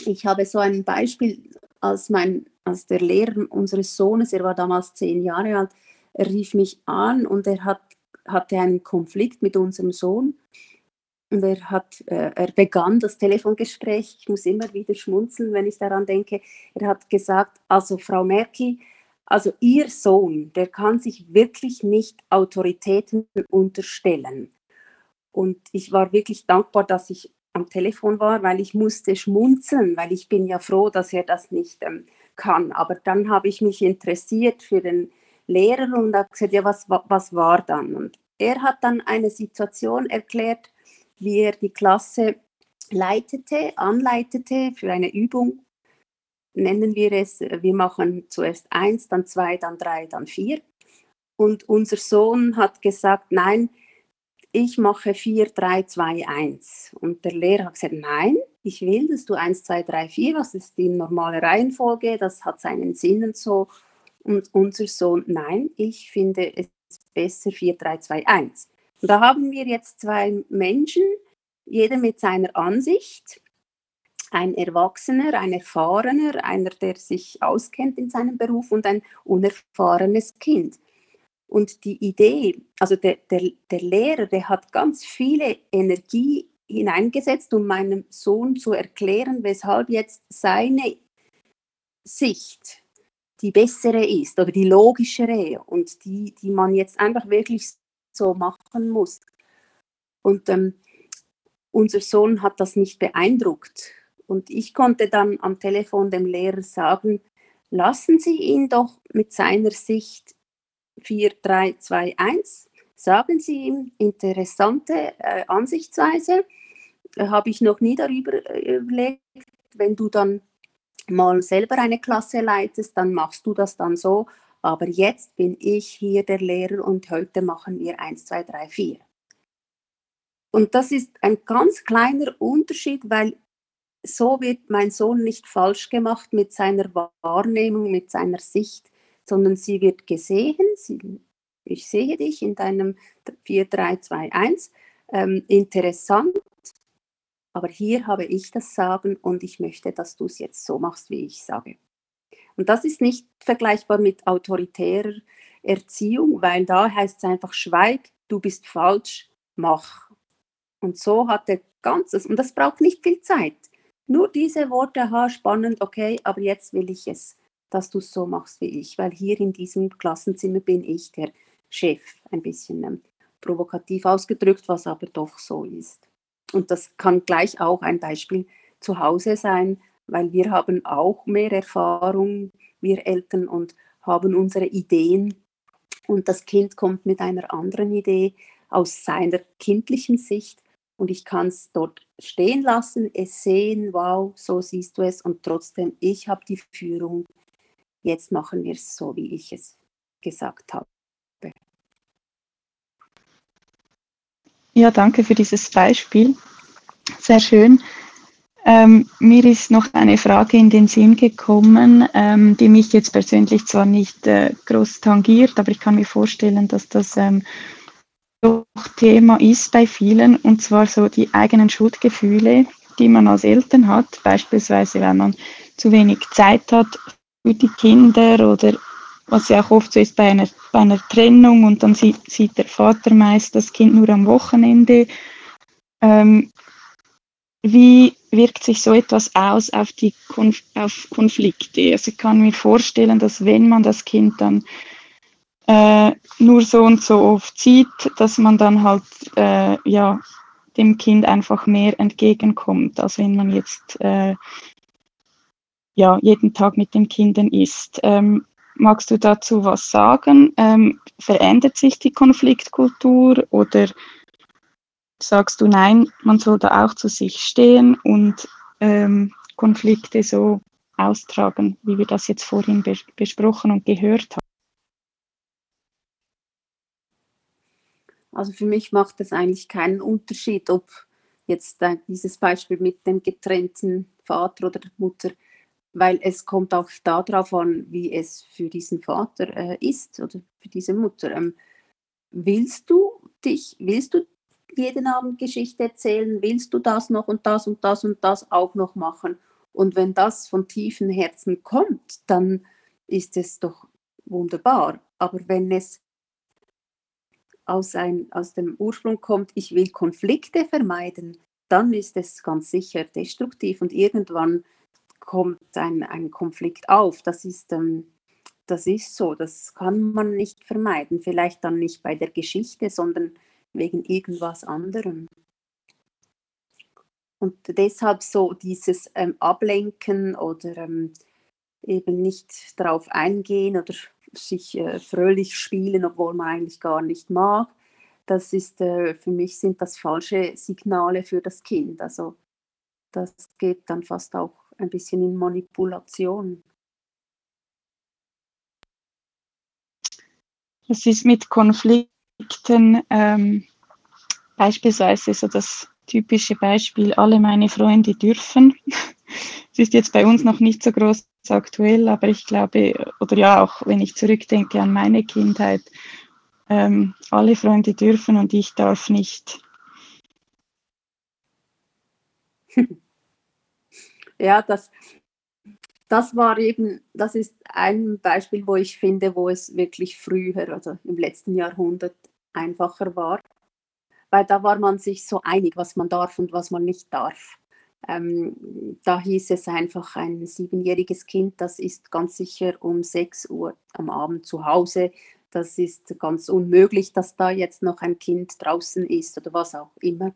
[0.05, 1.49] Ich habe so ein Beispiel,
[1.81, 5.71] als, mein, als der Lehrer unseres Sohnes, er war damals zehn Jahre alt,
[6.13, 7.81] er rief mich an und er hat,
[8.25, 10.35] hatte einen Konflikt mit unserem Sohn
[11.29, 15.77] und er, hat, äh, er begann das Telefongespräch, ich muss immer wieder schmunzeln, wenn ich
[15.77, 16.41] daran denke.
[16.73, 18.79] Er hat gesagt, also Frau Merki,
[19.25, 24.51] also Ihr Sohn, der kann sich wirklich nicht Autoritäten unterstellen.
[25.35, 30.13] Und ich war wirklich dankbar, dass ich am Telefon war, weil ich musste schmunzeln, weil
[30.13, 32.05] ich bin ja froh, dass er das nicht ähm,
[32.37, 32.71] kann.
[32.71, 35.11] Aber dann habe ich mich interessiert für den
[35.45, 37.95] Lehrer und habe gesagt, ja, was, was war dann?
[37.95, 40.71] Und er hat dann eine Situation erklärt,
[41.19, 42.35] wie er die Klasse
[42.89, 45.65] leitete, anleitete für eine Übung.
[46.53, 50.61] Nennen wir es, wir machen zuerst eins, dann zwei, dann drei, dann vier.
[51.35, 53.69] Und unser Sohn hat gesagt, nein,
[54.55, 56.95] ich mache 4, 3, 2, 1.
[57.01, 60.53] Und der Lehrer hat gesagt, nein, ich will, dass du 1, 2, 3, 4, was
[60.53, 63.67] ist die normale Reihenfolge, das hat seinen Sinn und so.
[64.23, 66.69] Und unser Sohn, nein, ich finde es
[67.13, 68.69] besser 4, 3, 2, 1.
[69.01, 71.03] Und da haben wir jetzt zwei Menschen,
[71.65, 73.41] jeder mit seiner Ansicht.
[74.31, 80.79] Ein Erwachsener, ein Erfahrener, einer, der sich auskennt in seinem Beruf und ein unerfahrenes Kind.
[81.47, 87.67] Und die Idee, also der, der, der Lehrer, der hat ganz viele Energie hineingesetzt, um
[87.67, 90.97] meinem Sohn zu erklären, weshalb jetzt seine
[92.03, 92.83] Sicht
[93.41, 97.69] die bessere ist oder die logischere und die, die man jetzt einfach wirklich
[98.11, 99.21] so machen muss.
[100.21, 100.75] Und ähm,
[101.71, 103.91] unser Sohn hat das nicht beeindruckt.
[104.27, 107.21] Und ich konnte dann am Telefon dem Lehrer sagen,
[107.69, 110.34] lassen Sie ihn doch mit seiner Sicht
[111.01, 116.45] 4, 3, 2, 1, sagen Sie ihm interessante äh, Ansichtsweise,
[117.15, 119.21] äh, habe ich noch nie darüber äh, überlegt,
[119.75, 120.41] wenn du dann
[121.07, 124.27] mal selber eine Klasse leitest, dann machst du das dann so,
[124.61, 128.99] aber jetzt bin ich hier der Lehrer und heute machen wir 1, 2, 3, 4.
[130.51, 133.37] Und das ist ein ganz kleiner Unterschied, weil
[134.03, 136.89] so wird mein Sohn nicht falsch gemacht mit seiner
[137.21, 138.89] Wahrnehmung, mit seiner Sicht,
[139.25, 140.57] sondern sie wird gesehen.
[140.75, 141.21] Sie,
[141.63, 142.95] ich sehe dich in deinem
[143.43, 144.71] 4, 3, 2, 1.
[145.11, 146.39] Ähm, interessant,
[147.55, 151.09] aber hier habe ich das Sagen und ich möchte, dass du es jetzt so machst,
[151.09, 151.77] wie ich sage.
[152.57, 155.13] Und das ist nicht vergleichbar mit autoritärer
[155.63, 160.11] Erziehung, weil da heißt es einfach, schweig, du bist falsch, mach.
[160.79, 163.55] Und so hat er ganzes, und das braucht nicht viel Zeit.
[164.07, 167.37] Nur diese Worte, aha, spannend, okay, aber jetzt will ich es,
[167.69, 171.31] dass du es so machst wie ich, weil hier in diesem Klassenzimmer bin ich der
[171.69, 172.01] Chef,
[172.31, 173.01] ein bisschen ähm,
[173.41, 176.07] provokativ ausgedrückt, was aber doch so ist.
[176.53, 178.45] Und das kann gleich auch ein Beispiel
[178.79, 182.51] zu Hause sein, weil wir haben auch mehr Erfahrung,
[182.81, 185.33] wir Eltern, und haben unsere Ideen.
[186.07, 188.35] Und das Kind kommt mit einer anderen Idee
[188.69, 190.61] aus seiner kindlichen Sicht
[190.97, 195.43] und ich kann es dort stehen lassen, es sehen, wow, so siehst du es und
[195.43, 197.25] trotzdem, ich habe die Führung,
[198.05, 199.77] jetzt machen wir es so, wie ich es
[200.21, 200.85] gesagt habe.
[204.73, 206.35] Ja, danke für dieses Beispiel.
[207.19, 207.81] Sehr schön.
[208.65, 213.65] Ähm, mir ist noch eine Frage in den Sinn gekommen, ähm, die mich jetzt persönlich
[213.67, 217.43] zwar nicht äh, groß tangiert, aber ich kann mir vorstellen, dass das ähm,
[218.41, 218.65] doch
[218.97, 222.65] Thema ist bei vielen, und zwar so die eigenen Schuldgefühle,
[222.99, 225.35] die man als Eltern hat, beispielsweise wenn man
[225.77, 226.87] zu wenig Zeit hat
[227.45, 228.73] für die Kinder oder
[229.27, 232.57] was ja auch oft so ist bei einer, bei einer Trennung und dann sieht, sieht
[232.57, 235.07] der Vater meist das Kind nur am Wochenende.
[236.01, 236.51] Ähm,
[237.61, 241.91] wie wirkt sich so etwas aus auf die Konf auf Konflikte?
[241.91, 244.63] Also ich kann mir vorstellen, dass wenn man das Kind dann
[245.67, 247.87] äh, nur so und so oft sieht,
[248.17, 249.03] dass man dann halt
[249.35, 250.19] äh, ja
[250.77, 254.35] dem Kind einfach mehr entgegenkommt, als wenn man jetzt äh,
[255.95, 257.99] ja jeden Tag mit den Kindern ist.
[258.03, 260.53] Ähm, magst du dazu was sagen?
[260.57, 263.87] Ähm, verändert sich die Konfliktkultur oder
[265.21, 268.47] sagst du nein, man soll da auch zu sich stehen und
[268.79, 270.61] ähm, Konflikte so
[270.97, 274.45] austragen, wie wir das jetzt vorhin be besprochen und gehört haben?
[278.31, 280.91] Also für mich macht es eigentlich keinen Unterschied, ob
[281.47, 285.31] jetzt äh, dieses Beispiel mit dem getrennten Vater oder Mutter,
[285.95, 290.67] weil es kommt auch darauf an, wie es für diesen Vater äh, ist oder für
[290.67, 291.31] diese Mutter.
[291.31, 291.55] Ähm,
[292.31, 293.11] willst du
[293.43, 294.27] dich, willst du
[294.75, 296.41] jeden Abend Geschichte erzählen?
[296.41, 299.37] Willst du das noch und das und das und das auch noch machen?
[299.71, 302.65] Und wenn das von tiefen Herzen kommt, dann
[303.07, 303.87] ist es doch
[304.25, 304.99] wunderbar.
[305.17, 306.01] Aber wenn es
[307.63, 311.37] aus, ein, aus dem Ursprung kommt, ich will Konflikte vermeiden,
[311.69, 314.65] dann ist es ganz sicher destruktiv und irgendwann
[315.25, 317.21] kommt ein, ein Konflikt auf.
[317.21, 318.05] Das ist, ähm,
[318.67, 321.21] das ist so, das kann man nicht vermeiden.
[321.21, 323.33] Vielleicht dann nicht bei der Geschichte, sondern
[323.73, 325.27] wegen irgendwas anderem.
[327.39, 331.11] Und deshalb so dieses ähm, Ablenken oder ähm,
[331.83, 333.93] eben nicht darauf eingehen oder
[334.33, 337.67] sich äh, fröhlich spielen, obwohl man eigentlich gar nicht mag.
[338.25, 342.01] Das ist äh, für mich sind das falsche Signale für das Kind.
[342.01, 342.35] Also
[343.11, 346.63] das geht dann fast auch ein bisschen in Manipulation.
[350.87, 353.65] Was ist mit Konflikten ähm,
[354.57, 358.73] beispielsweise so das typische Beispiel, alle meine Freunde dürfen.
[359.71, 363.61] Es ist jetzt bei uns noch nicht so groß aktuell, aber ich glaube, oder ja,
[363.61, 365.81] auch wenn ich zurückdenke an meine Kindheit,
[366.69, 369.59] ähm, alle Freunde dürfen und ich darf nicht.
[374.39, 374.89] Ja, das,
[376.07, 380.97] das war eben, das ist ein Beispiel, wo ich finde, wo es wirklich früher, also
[381.03, 382.15] im letzten Jahrhundert
[382.53, 383.41] einfacher war,
[384.29, 387.57] weil da war man sich so einig, was man darf und was man nicht darf.
[388.07, 393.75] Ähm, da hieß es einfach, ein siebenjähriges Kind, das ist ganz sicher um 6 Uhr
[393.93, 395.11] am Abend zu Hause.
[395.49, 399.91] Das ist ganz unmöglich, dass da jetzt noch ein Kind draußen ist oder was auch
[400.01, 400.35] immer.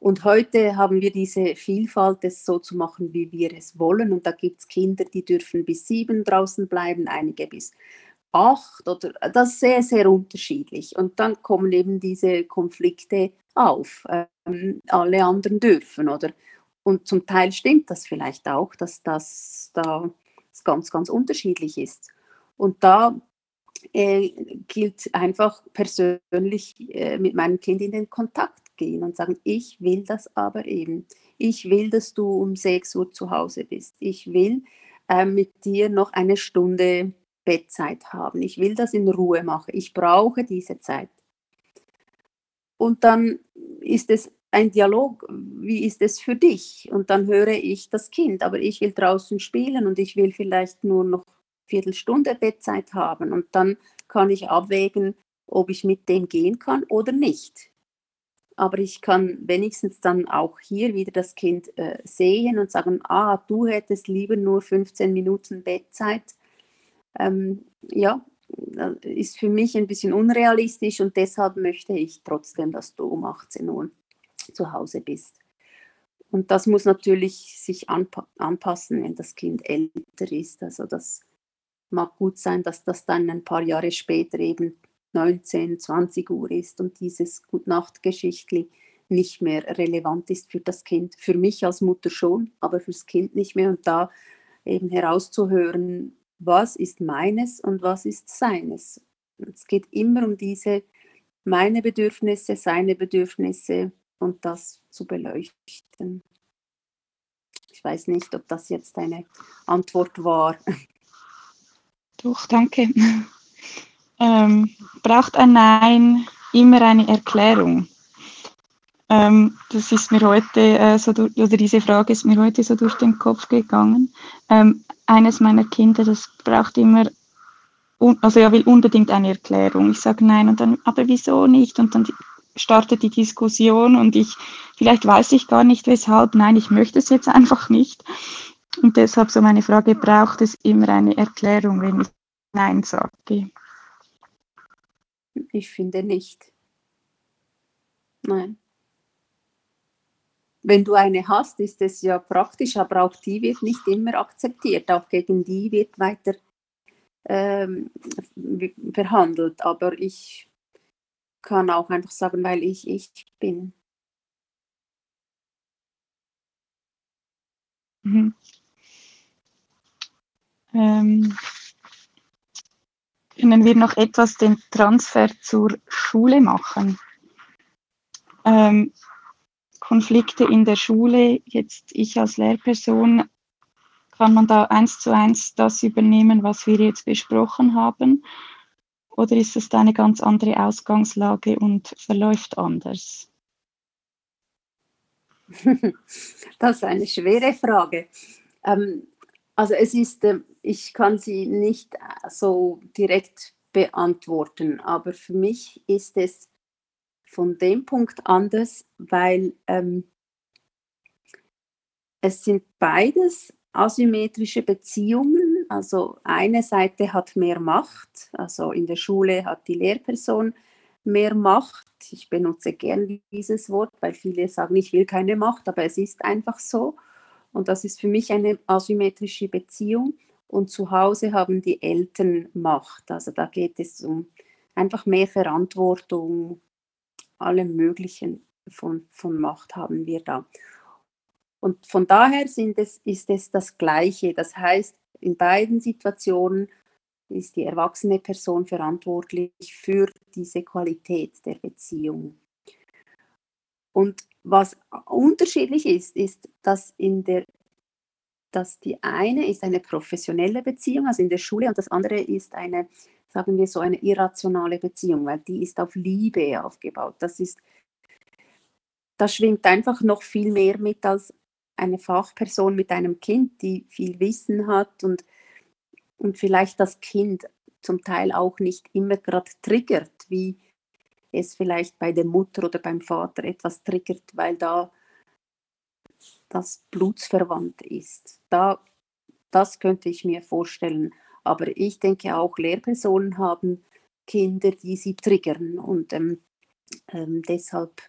[0.00, 4.12] Und heute haben wir diese Vielfalt, es so zu machen, wie wir es wollen.
[4.12, 7.72] Und da gibt es Kinder, die dürfen bis sieben draußen bleiben, einige bis
[8.32, 10.96] acht oder das ist sehr, sehr unterschiedlich.
[10.96, 14.04] Und dann kommen eben diese Konflikte auf.
[14.08, 16.32] Ähm, alle anderen dürfen, oder?
[16.82, 20.08] Und zum Teil stimmt das vielleicht auch, dass das da
[20.64, 22.08] ganz, ganz unterschiedlich ist.
[22.56, 23.20] Und da
[23.92, 24.30] äh,
[24.66, 30.02] gilt einfach persönlich äh, mit meinem Kind in den Kontakt gehen und sagen, ich will
[30.04, 31.06] das aber eben.
[31.38, 33.94] Ich will, dass du um 6 Uhr zu Hause bist.
[34.00, 34.64] Ich will
[35.08, 37.12] äh, mit dir noch eine Stunde
[37.44, 38.42] Bettzeit haben.
[38.42, 39.70] Ich will das in Ruhe machen.
[39.74, 41.10] Ich brauche diese Zeit.
[42.76, 43.38] Und dann
[43.80, 46.88] ist es ein Dialog, wie ist es für dich?
[46.90, 50.82] Und dann höre ich das Kind, aber ich will draußen spielen und ich will vielleicht
[50.82, 51.24] nur noch
[51.66, 53.32] Viertelstunde Bettzeit haben.
[53.32, 53.76] Und dann
[54.08, 55.14] kann ich abwägen,
[55.46, 57.69] ob ich mit dem gehen kann oder nicht.
[58.60, 63.38] Aber ich kann wenigstens dann auch hier wieder das Kind äh, sehen und sagen, ah,
[63.48, 66.34] du hättest lieber nur 15 Minuten Bettzeit.
[67.18, 68.22] Ähm, ja,
[69.00, 73.66] ist für mich ein bisschen unrealistisch und deshalb möchte ich trotzdem, dass du um 18
[73.66, 73.90] Uhr
[74.52, 75.36] zu Hause bist.
[76.30, 80.62] Und das muss natürlich sich anpa anpassen, wenn das Kind älter ist.
[80.62, 81.22] Also das
[81.88, 84.76] mag gut sein, dass das dann ein paar Jahre später eben
[85.12, 88.70] 19, 20 Uhr ist und dieses Gutnachtgeschichtli
[89.08, 91.16] nicht mehr relevant ist für das Kind.
[91.18, 93.68] Für mich als Mutter schon, aber fürs Kind nicht mehr.
[93.68, 94.10] Und da
[94.64, 99.00] eben herauszuhören, was ist meines und was ist seines.
[99.38, 100.82] Es geht immer um diese
[101.44, 106.22] meine Bedürfnisse, seine Bedürfnisse und das zu beleuchten.
[107.72, 109.24] Ich weiß nicht, ob das jetzt eine
[109.66, 110.58] Antwort war.
[112.22, 112.88] Doch, danke.
[114.20, 114.70] Ähm,
[115.02, 117.88] braucht ein Nein immer eine Erklärung?
[119.08, 122.76] Ähm, das ist mir heute äh, so durch, oder diese Frage ist mir heute so
[122.76, 124.12] durch den Kopf gegangen.
[124.48, 127.06] Ähm, eines meiner Kinder, das braucht immer,
[128.20, 129.90] also er will unbedingt eine Erklärung.
[129.90, 131.80] Ich sage nein und dann, aber wieso nicht?
[131.80, 132.06] Und dann
[132.54, 134.36] startet die Diskussion und ich,
[134.76, 138.04] vielleicht weiß ich gar nicht weshalb, nein, ich möchte es jetzt einfach nicht.
[138.82, 142.08] Und deshalb so meine Frage, braucht es immer eine Erklärung, wenn ich
[142.52, 143.50] Nein sage?
[145.52, 146.52] Ich finde nicht.
[148.22, 148.58] Nein
[150.62, 154.90] wenn du eine hast, ist es ja praktisch, aber auch die wird nicht immer akzeptiert.
[154.90, 156.34] Auch gegen die wird weiter
[157.24, 157.90] ähm,
[158.94, 159.62] verhandelt.
[159.64, 160.48] Aber ich
[161.42, 163.72] kann auch einfach sagen, weil ich ich bin.
[168.02, 168.34] Mhm.
[170.74, 171.36] Ähm,
[173.40, 176.98] können wir noch etwas den Transfer zur Schule machen?
[178.44, 178.92] Ähm,
[179.80, 183.24] Konflikte in der Schule, jetzt ich als Lehrperson,
[184.10, 188.24] kann man da eins zu eins das übernehmen, was wir jetzt besprochen haben?
[189.08, 193.30] Oder ist es eine ganz andere Ausgangslage und verläuft anders?
[196.58, 198.08] Das ist eine schwere Frage.
[198.64, 199.08] Ähm,
[199.56, 205.82] also es ist, ähm, ich kann sie nicht äh, so direkt beantworten, aber für mich
[205.86, 206.48] ist es
[207.22, 210.04] von dem Punkt anders, weil ähm,
[212.20, 215.64] es sind beides asymmetrische Beziehungen.
[215.68, 220.54] Also eine Seite hat mehr Macht, also in der Schule hat die Lehrperson
[221.04, 221.86] mehr Macht.
[222.10, 226.24] Ich benutze gern dieses Wort, weil viele sagen, ich will keine Macht, aber es ist
[226.24, 226.96] einfach so.
[227.52, 230.14] Und das ist für mich eine asymmetrische Beziehung.
[230.50, 233.08] Und zu Hause haben die Eltern Macht.
[233.12, 234.26] Also da geht es um
[234.74, 236.60] einfach mehr Verantwortung,
[237.38, 240.44] alle möglichen von, von Macht haben wir da.
[241.60, 244.34] Und von daher es, ist es das Gleiche.
[244.34, 246.68] Das heißt, in beiden Situationen
[247.28, 252.40] ist die erwachsene Person verantwortlich für diese Qualität der Beziehung.
[253.92, 254.76] Und was
[255.06, 257.44] unterschiedlich ist, ist, dass in der
[258.50, 262.54] dass die eine ist eine professionelle Beziehung, also in der Schule, und das andere ist
[262.54, 262.88] eine
[263.30, 267.16] sagen wir so, eine irrationale Beziehung, weil die ist auf Liebe aufgebaut.
[267.20, 267.58] Das ist,
[269.16, 271.32] das schwingt einfach noch viel mehr mit als
[271.76, 275.24] eine Fachperson mit einem Kind, die viel Wissen hat und,
[276.18, 277.44] und vielleicht das Kind
[277.80, 280.58] zum Teil auch nicht immer gerade triggert, wie
[281.32, 284.92] es vielleicht bei der Mutter oder beim Vater etwas triggert, weil da
[286.50, 288.40] das blutsverwandt ist.
[288.50, 288.84] Da,
[289.50, 291.14] das könnte ich mir vorstellen.
[291.42, 293.82] Aber ich denke auch, Lehrpersonen haben
[294.26, 295.78] Kinder, die sie triggern.
[295.78, 296.40] Und ähm,
[297.08, 298.02] ähm, deshalb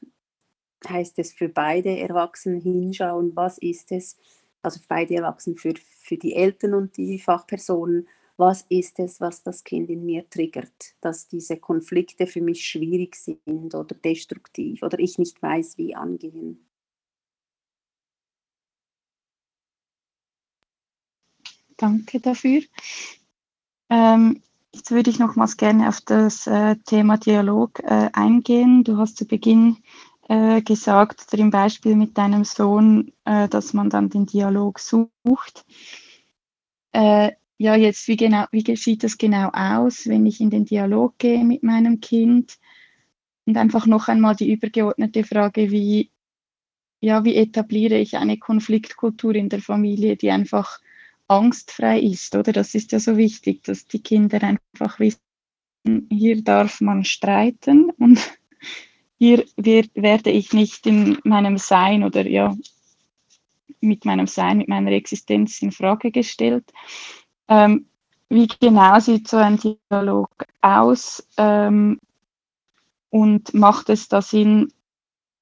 [0.88, 4.18] heißt es für beide Erwachsenen hinschauen, was ist es,
[4.62, 9.44] also für beide Erwachsenen, für, für die Eltern und die Fachpersonen, was ist es, was
[9.44, 14.98] das Kind in mir triggert, dass diese Konflikte für mich schwierig sind oder destruktiv oder
[15.00, 16.66] ich nicht weiß, wie angehen.
[21.82, 22.62] Danke dafür.
[23.90, 28.84] Ähm, jetzt würde ich nochmals gerne auf das äh, Thema Dialog äh, eingehen.
[28.84, 29.78] Du hast zu Beginn
[30.30, 35.66] äh, gesagt, oder im Beispiel mit deinem Sohn, äh, dass man dann den Dialog sucht.
[36.92, 41.18] Äh, ja, jetzt, wie, genau, wie sieht das genau aus, wenn ich in den Dialog
[41.18, 42.60] gehe mit meinem Kind?
[43.46, 46.12] Und einfach noch einmal die übergeordnete Frage, wie,
[47.00, 50.80] ja, wie etabliere ich eine Konfliktkultur in der Familie, die einfach
[51.32, 52.52] angstfrei ist, oder?
[52.52, 55.22] Das ist ja so wichtig, dass die Kinder einfach wissen,
[56.10, 58.20] hier darf man streiten und
[59.18, 62.56] hier wird, werde ich nicht in meinem Sein oder ja,
[63.80, 66.72] mit meinem Sein, mit meiner Existenz in Frage gestellt.
[67.48, 67.88] Ähm,
[68.30, 70.30] wie genau sieht so ein Dialog
[70.62, 72.00] aus ähm,
[73.10, 74.72] und macht es da Sinn,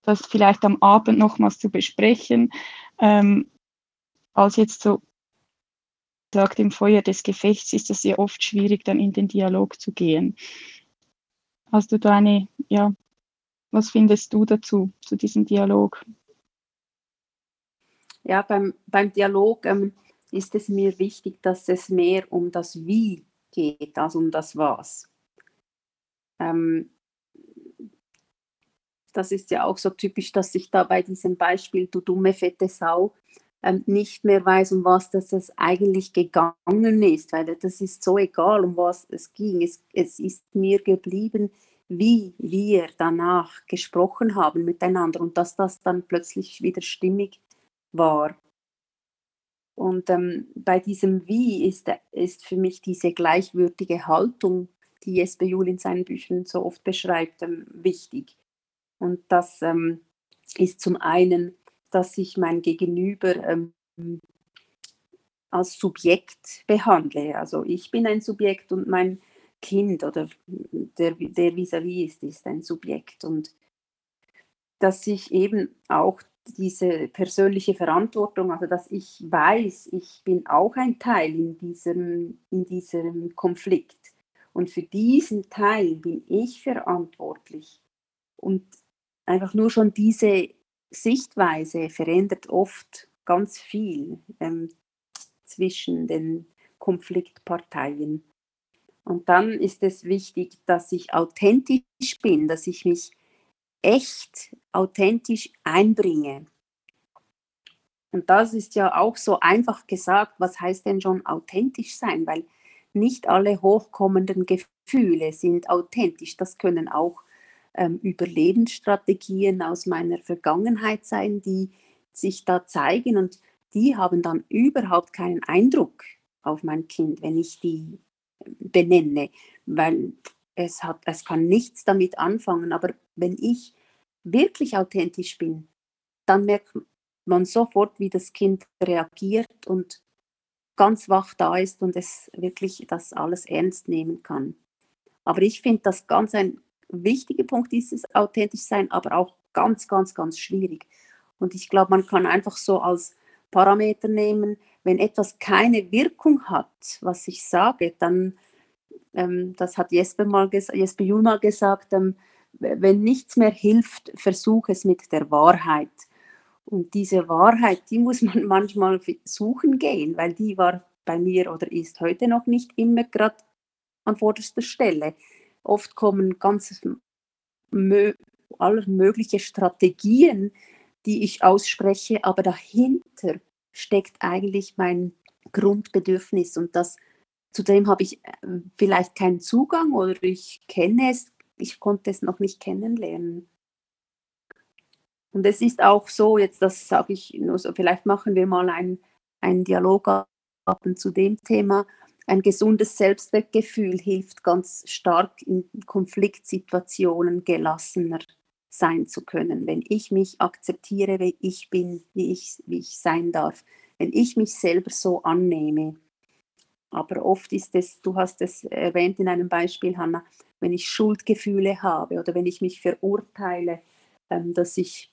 [0.04, 2.52] das vielleicht am Abend nochmals zu besprechen,
[3.00, 3.48] ähm,
[4.34, 5.02] als jetzt so
[6.34, 9.92] sagt, im Feuer des Gefechts ist es ja oft schwierig, dann in den Dialog zu
[9.92, 10.36] gehen.
[11.72, 12.94] Hast du da eine, ja,
[13.72, 16.04] was findest du dazu, zu diesem Dialog?
[18.24, 19.94] Ja, beim, beim Dialog ähm,
[20.32, 25.10] ist es mir wichtig, dass es mehr um das Wie geht, als um das Was.
[26.40, 26.90] Ähm,
[29.14, 32.68] das ist ja auch so typisch, dass ich da bei diesem Beispiel, du dumme fette
[32.68, 33.14] Sau,
[33.86, 38.64] nicht mehr weiß, um was das, das eigentlich gegangen ist, weil das ist so egal,
[38.64, 39.62] um was es ging.
[39.62, 41.52] Es, es ist mir geblieben,
[41.90, 47.42] wie wir danach gesprochen haben miteinander und dass das dann plötzlich wieder stimmig
[47.92, 48.36] war.
[49.76, 54.68] Und ähm, bei diesem Wie ist, ist für mich diese gleichwürdige Haltung,
[55.04, 58.36] die Jesper Juhl in seinen Büchern so oft beschreibt, ähm, wichtig.
[59.00, 60.02] Und das ähm,
[60.58, 61.56] ist zum einen,
[61.92, 63.74] dass ich mein Gegenüber ähm,
[65.52, 67.36] als Subjekt behandle.
[67.38, 69.20] Also ich bin ein Subjekt und mein
[69.62, 73.24] Kind oder der, der vis-à-vis ist, ist ein Subjekt.
[73.26, 73.54] Und
[74.80, 76.22] dass ich eben auch
[76.58, 82.66] diese persönliche Verantwortung, also dass ich weiß, ich bin auch ein Teil in diesem, in
[82.66, 83.98] diesem Konflikt.
[84.54, 87.82] Und für diesen Teil bin ich verantwortlich.
[88.38, 88.64] Und
[89.26, 90.50] einfach nur schon diese
[90.92, 94.70] Sichtweise verändert oft ganz viel ähm,
[95.46, 96.48] zwischen den
[96.80, 98.24] Konfliktparteien.
[99.04, 103.12] Und dann ist es wichtig, dass ich authentisch bin, dass ich mich
[103.82, 106.46] echt authentisch einbringe.
[108.12, 112.26] Und das ist ja auch so einfach gesagt, was heißt denn schon authentisch sein?
[112.26, 112.46] Weil
[112.94, 116.38] nicht alle hochkommenden Gefühle sind authentisch.
[116.38, 117.22] Das können auch
[117.76, 121.72] ähm, Überlebensstrategien aus meiner Vergangenheit sein, die
[122.12, 123.40] sich da zeigen und
[123.74, 126.04] die haben dann überhaupt keinen Eindruck
[126.42, 128.00] auf mein Kind, wenn ich die
[128.46, 129.30] ähm, benenne,
[129.66, 130.14] weil
[130.56, 132.74] es, hat, es kann nichts damit anfangen.
[132.74, 133.74] Aber wenn ich
[134.24, 135.68] wirklich authentisch bin,
[136.26, 136.74] dann merkt
[137.26, 140.02] man sofort, wie das Kind reagiert und
[140.76, 144.56] ganz wach da ist und es wirklich das alles ernst nehmen kann.
[145.26, 150.14] Aber ich finde das ganz ein wichtiger Punkt, dieses authentisch sein, aber auch ganz, ganz,
[150.14, 150.86] ganz schwierig.
[151.40, 153.16] Und ich glaube, man kann einfach so als
[153.52, 158.38] Parameter nehmen, wenn etwas keine Wirkung hat, was ich sage, dann,
[159.14, 162.16] ähm, das hat Jesper, mal Jesper Juhl gesagt, ähm,
[162.54, 165.90] wenn nichts mehr hilft, versuche es mit der Wahrheit.
[166.66, 171.72] Und diese Wahrheit, die muss man manchmal suchen gehen, weil die war bei mir oder
[171.72, 173.38] ist heute noch nicht immer gerade
[174.06, 175.16] an vorderster Stelle.
[175.70, 176.82] Oft kommen ganz
[177.72, 178.14] mö
[178.58, 180.52] aller mögliche Strategien,
[181.06, 183.40] die ich ausspreche, aber dahinter
[183.72, 185.14] steckt eigentlich mein
[185.52, 186.98] Grundbedürfnis und das
[187.52, 192.40] zu habe ich äh, vielleicht keinen Zugang oder ich kenne es, ich konnte es noch
[192.40, 193.50] nicht kennenlernen.
[195.32, 198.70] Und es ist auch so, jetzt das sage ich nur so, vielleicht machen wir mal
[198.70, 199.00] einen,
[199.42, 200.26] einen Dialog
[200.96, 201.86] zu dem Thema.
[202.30, 208.20] Ein gesundes Selbstwertgefühl hilft ganz stark in Konfliktsituationen gelassener
[208.70, 213.32] sein zu können, wenn ich mich akzeptiere, wie ich bin, wie ich, wie ich sein
[213.32, 213.66] darf,
[213.98, 215.96] wenn ich mich selber so annehme.
[216.92, 220.24] Aber oft ist es, du hast es erwähnt in einem Beispiel, Hanna,
[220.60, 223.82] wenn ich Schuldgefühle habe oder wenn ich mich verurteile,
[224.30, 225.12] ähm, dass ich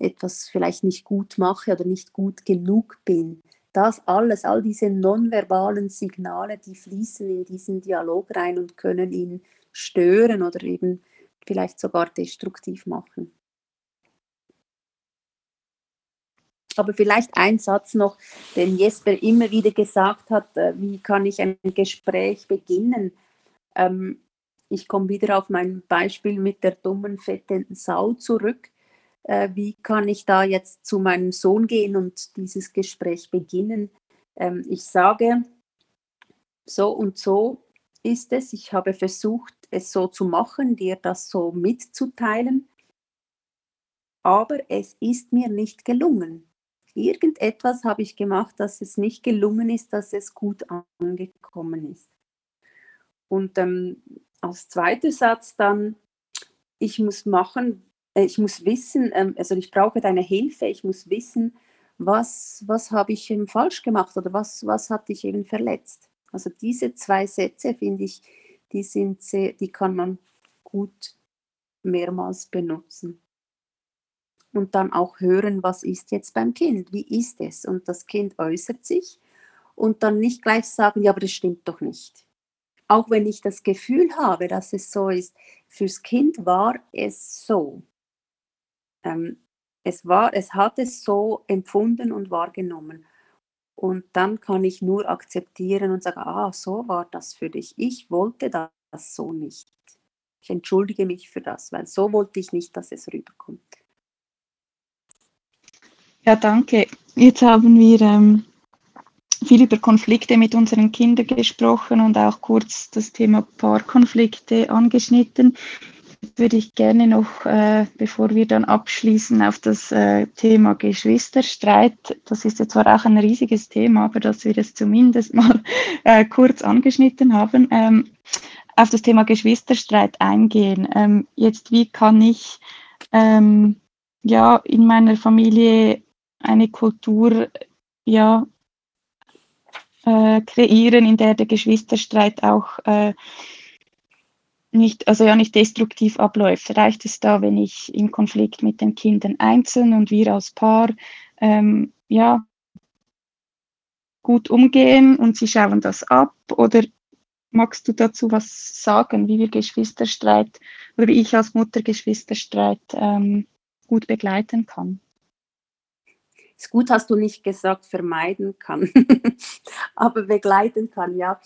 [0.00, 3.42] etwas vielleicht nicht gut mache oder nicht gut genug bin.
[3.72, 9.42] Das alles, all diese nonverbalen Signale, die fließen in diesen Dialog rein und können ihn
[9.72, 11.02] stören oder eben
[11.46, 13.32] vielleicht sogar destruktiv machen.
[16.76, 18.16] Aber vielleicht ein Satz noch,
[18.54, 23.12] den Jesper immer wieder gesagt hat, äh, wie kann ich ein Gespräch beginnen?
[23.74, 24.20] Ähm,
[24.68, 28.70] ich komme wieder auf mein Beispiel mit der dummen, fetten Sau zurück.
[29.24, 33.90] Äh, wie kann ich da jetzt zu meinem Sohn gehen und dieses Gespräch beginnen?
[34.36, 35.42] Ähm, ich sage,
[36.66, 37.64] so und so
[38.02, 38.52] ist es.
[38.52, 42.68] Ich habe versucht, es so zu machen, dir das so mitzuteilen.
[44.22, 46.48] Aber es ist mir nicht gelungen.
[46.94, 50.64] Irgendetwas habe ich gemacht, dass es nicht gelungen ist, dass es gut
[50.98, 52.10] angekommen ist.
[53.28, 54.02] Und ähm,
[54.40, 55.96] als zweiter Satz dann,
[56.78, 57.87] ich muss machen,
[58.24, 61.56] ich muss wissen, ähm, also ich brauche deine Hilfe, ich muss wissen,
[61.98, 66.08] was, was habe ich eben falsch gemacht oder was, was hat dich eben verletzt.
[66.32, 68.22] Also diese zwei Sätze finde ich,
[68.72, 70.18] die sind sehr, die kann man
[70.62, 71.16] gut
[71.82, 73.20] mehrmals benutzen.
[74.52, 77.64] Und dann auch hören, was ist jetzt beim Kind, wie ist es?
[77.64, 79.20] Und das Kind äußert sich
[79.74, 82.26] und dann nicht gleich sagen, ja, aber das stimmt doch nicht.
[82.88, 85.34] Auch wenn ich das Gefühl habe, dass es so ist,
[85.68, 87.82] fürs Kind war es so.
[89.08, 89.38] Ähm,
[89.84, 93.06] es, war, es hat es so empfunden und wahrgenommen.
[93.74, 97.74] Und dann kann ich nur akzeptieren und sagen, ah, so war das für dich.
[97.76, 99.72] Ich wollte das so nicht.
[100.42, 103.60] Ich entschuldige mich für das, weil so wollte ich nicht, dass es rüberkommt.
[106.22, 106.86] Ja, danke.
[107.14, 108.44] Jetzt haben wir ähm,
[109.46, 115.56] viel über Konflikte mit unseren Kindern gesprochen und auch kurz das Thema Paarkonflikte angeschnitten.
[116.20, 122.18] Jetzt würde ich gerne noch, äh, bevor wir dann abschließen, auf das äh, Thema Geschwisterstreit.
[122.24, 125.62] Das ist ja zwar auch ein riesiges Thema, aber dass wir es zumindest mal
[126.04, 128.10] äh, kurz angeschnitten haben, ähm,
[128.74, 130.88] auf das Thema Geschwisterstreit eingehen.
[130.92, 132.58] Ähm, jetzt, wie kann ich
[133.12, 133.76] ähm,
[134.22, 136.02] ja in meiner Familie
[136.40, 137.48] eine Kultur
[138.04, 138.44] ja
[140.04, 143.14] äh, kreieren, in der der Geschwisterstreit auch äh,
[144.70, 146.76] nicht, also ja nicht destruktiv abläuft.
[146.76, 150.90] Reicht es da, wenn ich im Konflikt mit den Kindern einzeln und wir als Paar
[151.40, 152.44] ähm, ja
[154.22, 156.82] gut umgehen und sie schauen das ab oder
[157.50, 160.60] magst du dazu was sagen, wie wir Geschwisterstreit
[160.96, 163.46] oder wie ich als Mutter Geschwisterstreit ähm,
[163.86, 165.00] gut begleiten kann?
[166.58, 168.90] Ist gut, hast du nicht gesagt, vermeiden kann,
[169.94, 171.40] aber begleiten kann, ja.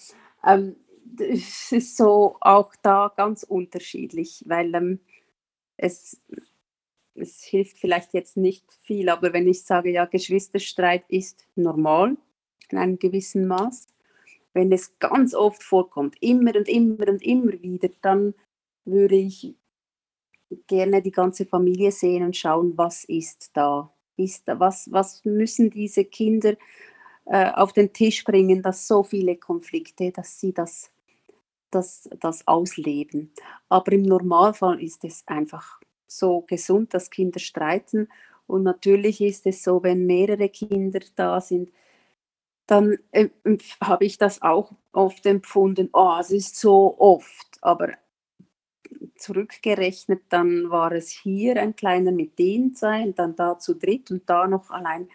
[0.45, 0.75] Ähm,
[1.19, 5.01] es ist so auch da ganz unterschiedlich, weil ähm,
[5.77, 6.21] es,
[7.15, 12.17] es hilft vielleicht jetzt nicht viel, aber wenn ich sage, ja, Geschwisterstreit ist normal
[12.71, 13.89] in einem gewissen Maß,
[14.55, 18.35] wenn es ganz oft vorkommt, immer und immer und immer wieder, dann
[18.85, 19.55] würde ich
[20.67, 23.93] gerne die ganze Familie sehen und schauen, was ist da?
[24.17, 26.55] Ist, was, was müssen diese Kinder
[27.25, 30.91] äh, auf den Tisch bringen, dass so viele Konflikte, dass sie das,
[31.75, 33.33] das, das ausleben.
[33.69, 38.09] Aber im Normalfall ist es einfach so gesund, dass Kinder streiten.
[38.47, 41.71] Und natürlich ist es so, wenn mehrere Kinder da sind,
[42.67, 43.29] dann äh,
[43.83, 47.93] habe ich das auch oft empfunden, oh, es ist so oft, aber
[49.17, 54.11] zurückgerechnet, dann war es hier ein kleiner mit den zwei und dann da zu dritt
[54.11, 55.09] und da noch allein.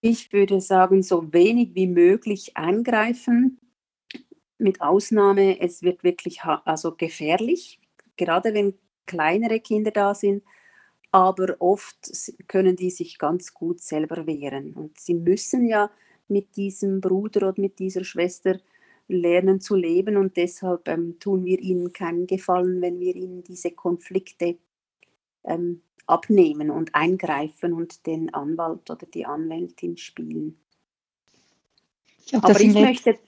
[0.00, 3.58] Ich würde sagen, so wenig wie möglich eingreifen,
[4.58, 7.80] mit Ausnahme, es wird wirklich also gefährlich,
[8.16, 8.74] gerade wenn
[9.06, 10.42] kleinere Kinder da sind,
[11.10, 12.10] aber oft
[12.48, 14.74] können die sich ganz gut selber wehren.
[14.74, 15.90] Und sie müssen ja
[16.28, 18.60] mit diesem Bruder oder mit dieser Schwester
[19.08, 23.70] lernen zu leben und deshalb ähm, tun wir ihnen keinen Gefallen, wenn wir ihnen diese
[23.70, 24.58] Konflikte
[25.44, 30.58] ähm, abnehmen und eingreifen und den Anwalt oder die Anwältin spielen.
[32.26, 33.18] Ich Aber ich möchte,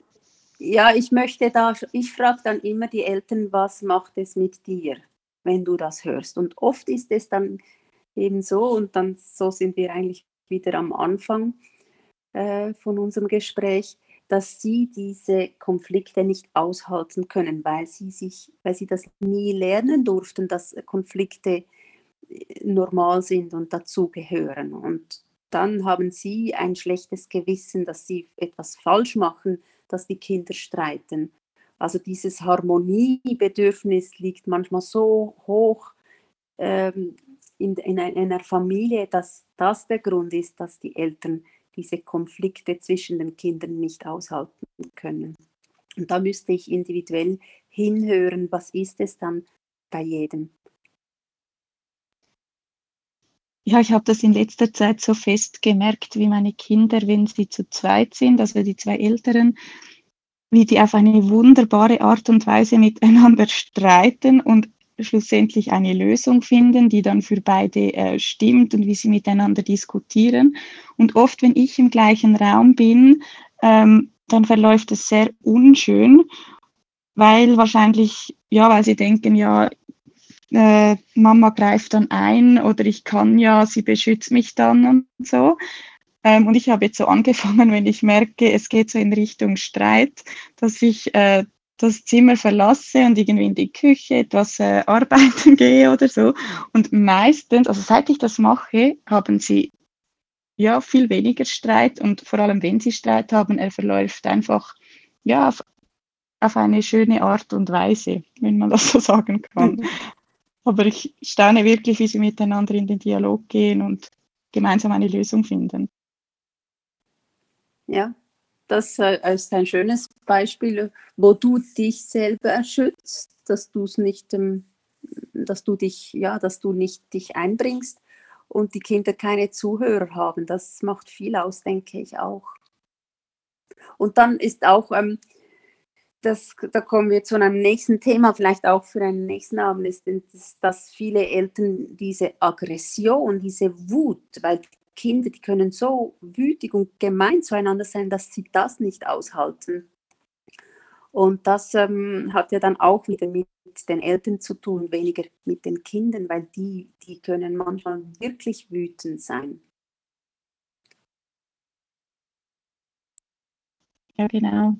[0.63, 4.97] ja, ich möchte da, ich frage dann immer die Eltern, was macht es mit dir,
[5.43, 6.37] wenn du das hörst?
[6.37, 7.59] Und oft ist es dann
[8.15, 11.55] eben so und dann so sind wir eigentlich wieder am Anfang
[12.33, 13.97] äh, von unserem Gespräch
[14.31, 20.05] dass sie diese Konflikte nicht aushalten können, weil sie sich, weil sie das nie lernen
[20.05, 21.65] durften, dass Konflikte
[22.29, 24.71] äh, normal sind und dazugehören.
[24.71, 29.61] Und dann haben sie ein schlechtes Gewissen, dass sie etwas falsch machen,
[29.91, 31.31] dass die Kinder streiten.
[31.77, 35.93] Also dieses Harmoniebedürfnis liegt manchmal so hoch
[36.57, 37.15] ähm,
[37.57, 41.43] in, in einer Familie, dass das der Grund ist, dass die Eltern
[41.75, 45.37] diese Konflikte zwischen den Kindern nicht aushalten können.
[45.97, 47.39] Und da müsste ich individuell
[47.69, 49.45] hinhören, was ist es dann
[49.89, 50.49] bei jedem.
[53.63, 57.47] Ja, ich habe das in letzter Zeit so fest gemerkt, wie meine Kinder, wenn sie
[57.47, 59.55] zu zweit sind, also die zwei Älteren,
[60.49, 66.89] wie die auf eine wunderbare Art und Weise miteinander streiten und schlussendlich eine Lösung finden,
[66.89, 70.57] die dann für beide äh, stimmt und wie sie miteinander diskutieren.
[70.97, 73.23] Und oft, wenn ich im gleichen Raum bin,
[73.61, 76.23] ähm, dann verläuft es sehr unschön,
[77.15, 79.69] weil wahrscheinlich, ja, weil sie denken, ja,
[80.51, 85.57] äh, Mama greift dann ein oder ich kann ja, sie beschützt mich dann und so.
[86.23, 89.55] Ähm, und ich habe jetzt so angefangen, wenn ich merke, es geht so in Richtung
[89.55, 90.23] Streit,
[90.57, 91.45] dass ich äh,
[91.77, 96.33] das Zimmer verlasse und irgendwie in die Küche etwas äh, arbeiten gehe oder so.
[96.73, 99.71] Und meistens, also seit ich das mache, haben sie
[100.57, 104.75] ja viel weniger Streit und vor allem wenn sie Streit haben, er verläuft einfach
[105.23, 105.63] ja auf,
[106.39, 109.81] auf eine schöne Art und Weise, wenn man das so sagen kann.
[110.63, 114.09] Aber ich staune wirklich, wie sie miteinander in den Dialog gehen und
[114.51, 115.89] gemeinsam eine Lösung finden.
[117.87, 118.13] Ja,
[118.67, 124.33] das äh, ist ein schönes Beispiel, wo du dich selber schützt, dass du es nicht,
[124.33, 124.65] ähm,
[125.33, 127.99] dass du dich, ja, dass du nicht dich einbringst
[128.47, 130.45] und die Kinder keine Zuhörer haben.
[130.45, 132.47] Das macht viel aus, denke ich auch.
[133.97, 135.19] Und dann ist auch, ähm,
[136.21, 140.07] das, da kommen wir zu einem nächsten Thema, vielleicht auch für einen nächsten Abend, ist,
[140.61, 144.61] dass viele Eltern diese Aggression, diese Wut, weil
[144.95, 149.89] Kinder, die können so wütig und gemein zueinander sein, dass sie das nicht aushalten.
[151.11, 153.47] Und das ähm, hat ja dann auch wieder mit
[153.89, 159.21] den Eltern zu tun, weniger mit den Kindern, weil die, die können manchmal wirklich wütend
[159.21, 159.61] sein.
[164.17, 164.77] Ja, genau.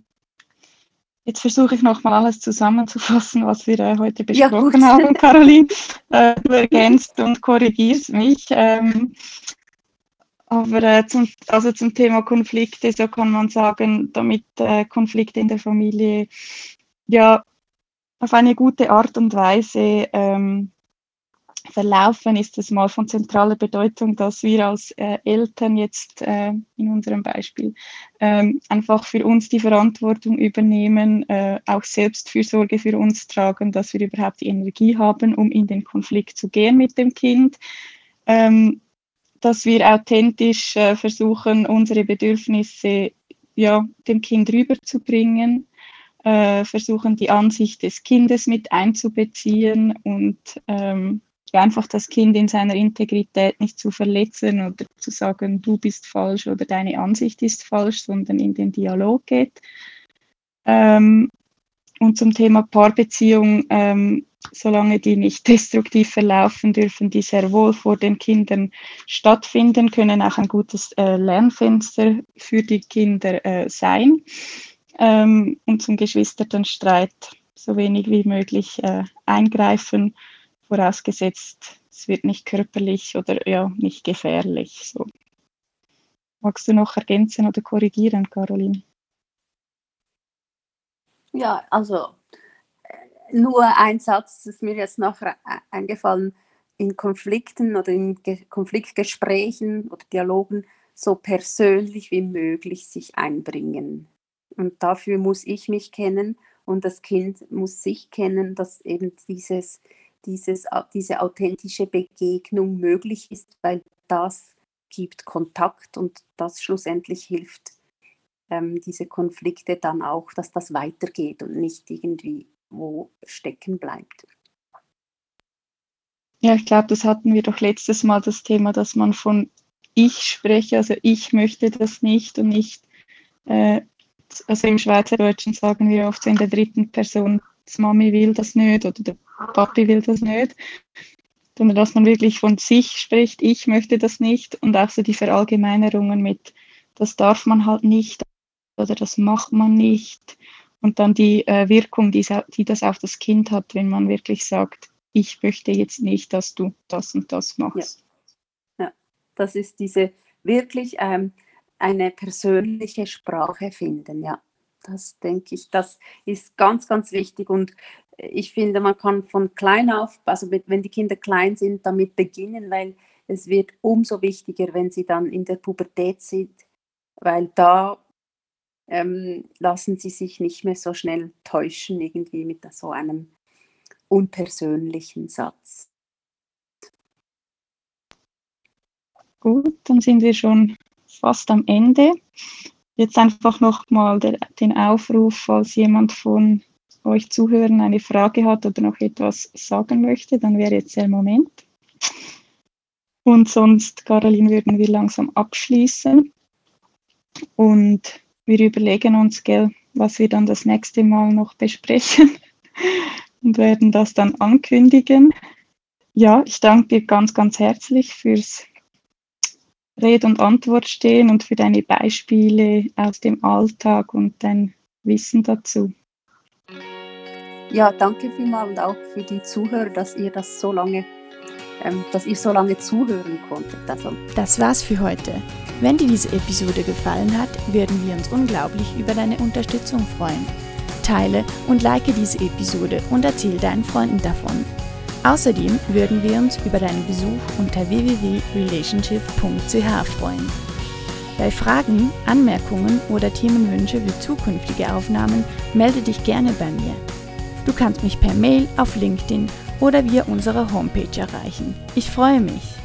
[1.32, 5.66] Jetzt versuche ich nochmal alles zusammenzufassen, was wir äh, heute besprochen ja, haben, Caroline.
[6.10, 8.48] Äh, du ergänzt und korrigierst mich.
[8.50, 9.14] Ähm,
[10.48, 15.48] aber äh, zum, also zum Thema Konflikte, so kann man sagen, damit äh, Konflikte in
[15.48, 16.28] der Familie
[17.08, 17.46] ja
[18.20, 20.74] auf eine gute Art und Weise ähm,
[21.70, 26.92] verlaufen, ist es mal von zentraler Bedeutung, dass wir als äh, Eltern jetzt äh, in
[26.92, 27.74] unserem Beispiel
[28.20, 34.02] ähm, einfach für uns die Verantwortung übernehmen, äh, auch Selbstfürsorge für uns tragen, dass wir
[34.02, 37.58] überhaupt die Energie haben, um in den Konflikt zu gehen mit dem Kind.
[38.26, 38.82] Ähm,
[39.42, 43.12] dass wir authentisch äh, versuchen, unsere Bedürfnisse
[43.56, 45.68] ja, dem Kind rüberzubringen,
[46.24, 51.22] äh, versuchen die Ansicht des Kindes mit einzubeziehen und ähm,
[51.60, 56.48] einfach das Kind in seiner Integrität nicht zu verletzen oder zu sagen, du bist falsch
[56.48, 59.62] oder deine Ansicht ist falsch, sondern in den Dialog geht.
[60.66, 61.30] Ähm,
[62.00, 67.98] und zum Thema Paarbeziehung, ähm, solange die nicht destruktiv verlaufen, dürfen die sehr wohl vor
[67.98, 68.72] den Kindern
[69.06, 74.22] stattfinden, können auch ein gutes äh, Lernfenster für die Kinder äh, sein.
[75.00, 77.14] Ähm, und zum Geschwistertenstreit
[77.56, 80.16] so wenig wie möglich äh, eingreifen
[80.72, 84.90] vorausgesetzt, es wird nicht körperlich oder ja, nicht gefährlich.
[84.94, 85.06] So.
[86.40, 88.82] Magst du noch ergänzen oder korrigieren, Caroline?
[91.34, 92.16] Ja, also
[92.84, 95.22] äh, nur ein Satz ist mir jetzt noch
[95.72, 96.34] eingefallen,
[96.78, 104.08] in Konflikten oder in Ge Konfliktgesprächen oder Dialogen so persönlich wie möglich sich einbringen.
[104.56, 109.82] Und dafür muss ich mich kennen und das Kind muss sich kennen, dass eben dieses
[110.26, 114.56] dieses, diese authentische Begegnung möglich ist, weil das
[114.90, 117.72] gibt Kontakt und das schlussendlich hilft,
[118.50, 124.26] ähm, diese Konflikte dann auch, dass das weitergeht und nicht irgendwie wo stecken bleibt.
[126.40, 129.50] Ja, ich glaube, das hatten wir doch letztes Mal das Thema, dass man von
[129.94, 132.88] ich spreche, also ich möchte das nicht und nicht,
[133.46, 133.82] äh,
[134.48, 138.56] also im Schweizerdeutschen sagen wir oft so in der dritten Person, das Mami will das
[138.56, 139.18] nicht oder der
[139.54, 140.56] Papi will das nicht,
[141.58, 145.14] sondern dass man wirklich von sich spricht, ich möchte das nicht und auch so die
[145.14, 146.54] Verallgemeinerungen mit,
[146.96, 148.24] das darf man halt nicht
[148.78, 150.38] oder das macht man nicht
[150.82, 152.26] und dann die äh, Wirkung, die,
[152.56, 156.56] die das auf das Kind hat, wenn man wirklich sagt, ich möchte jetzt nicht, dass
[156.56, 158.04] du das und das machst.
[158.80, 158.94] Ja, ja.
[159.36, 160.14] das ist diese
[160.44, 161.34] wirklich ähm,
[161.78, 164.42] eine persönliche Sprache finden, ja.
[164.84, 167.72] Das denke ich, das ist ganz, ganz wichtig und
[168.30, 172.70] ich finde, man kann von klein auf, also wenn die Kinder klein sind, damit beginnen,
[172.70, 172.96] weil
[173.28, 176.54] es wird umso wichtiger, wenn sie dann in der Pubertät sind,
[177.16, 177.98] weil da
[178.88, 183.32] ähm, lassen sie sich nicht mehr so schnell täuschen, irgendwie mit so einem
[184.08, 185.90] unpersönlichen Satz.
[189.40, 190.76] Gut, dann sind wir schon
[191.08, 192.14] fast am Ende.
[192.96, 196.62] Jetzt einfach nochmal den Aufruf, falls jemand von
[197.04, 201.50] euch zuhören eine Frage hat oder noch etwas sagen möchte, dann wäre jetzt der Moment.
[203.24, 206.34] Und sonst, Caroline, würden wir langsam abschließen.
[207.56, 212.32] Und wir überlegen uns, gell, was wir dann das nächste Mal noch besprechen
[213.42, 215.32] und werden das dann ankündigen.
[216.14, 218.66] Ja, ich danke dir ganz, ganz herzlich fürs
[220.02, 224.74] Rede und Antwort stehen und für deine Beispiele aus dem Alltag und dein
[225.04, 225.94] Wissen dazu.
[227.72, 231.06] Ja, danke vielmals und auch für die Zuhörer, dass ihr das so lange,
[231.84, 233.80] ähm, dass ihr so lange zuhören konntet.
[233.88, 234.12] Also.
[234.36, 235.34] Das war's für heute.
[235.80, 240.46] Wenn dir diese Episode gefallen hat, würden wir uns unglaublich über deine Unterstützung freuen.
[241.02, 244.64] Teile und like diese Episode und erzähl deinen Freunden davon.
[245.24, 250.52] Außerdem würden wir uns über deinen Besuch unter www.relationship.ch freuen.
[251.38, 256.94] Bei Fragen, Anmerkungen oder Themenwünsche für zukünftige Aufnahmen melde dich gerne bei mir.
[257.66, 259.48] Du kannst mich per Mail auf LinkedIn
[259.80, 261.76] oder via unsere Homepage erreichen.
[261.96, 262.81] Ich freue mich.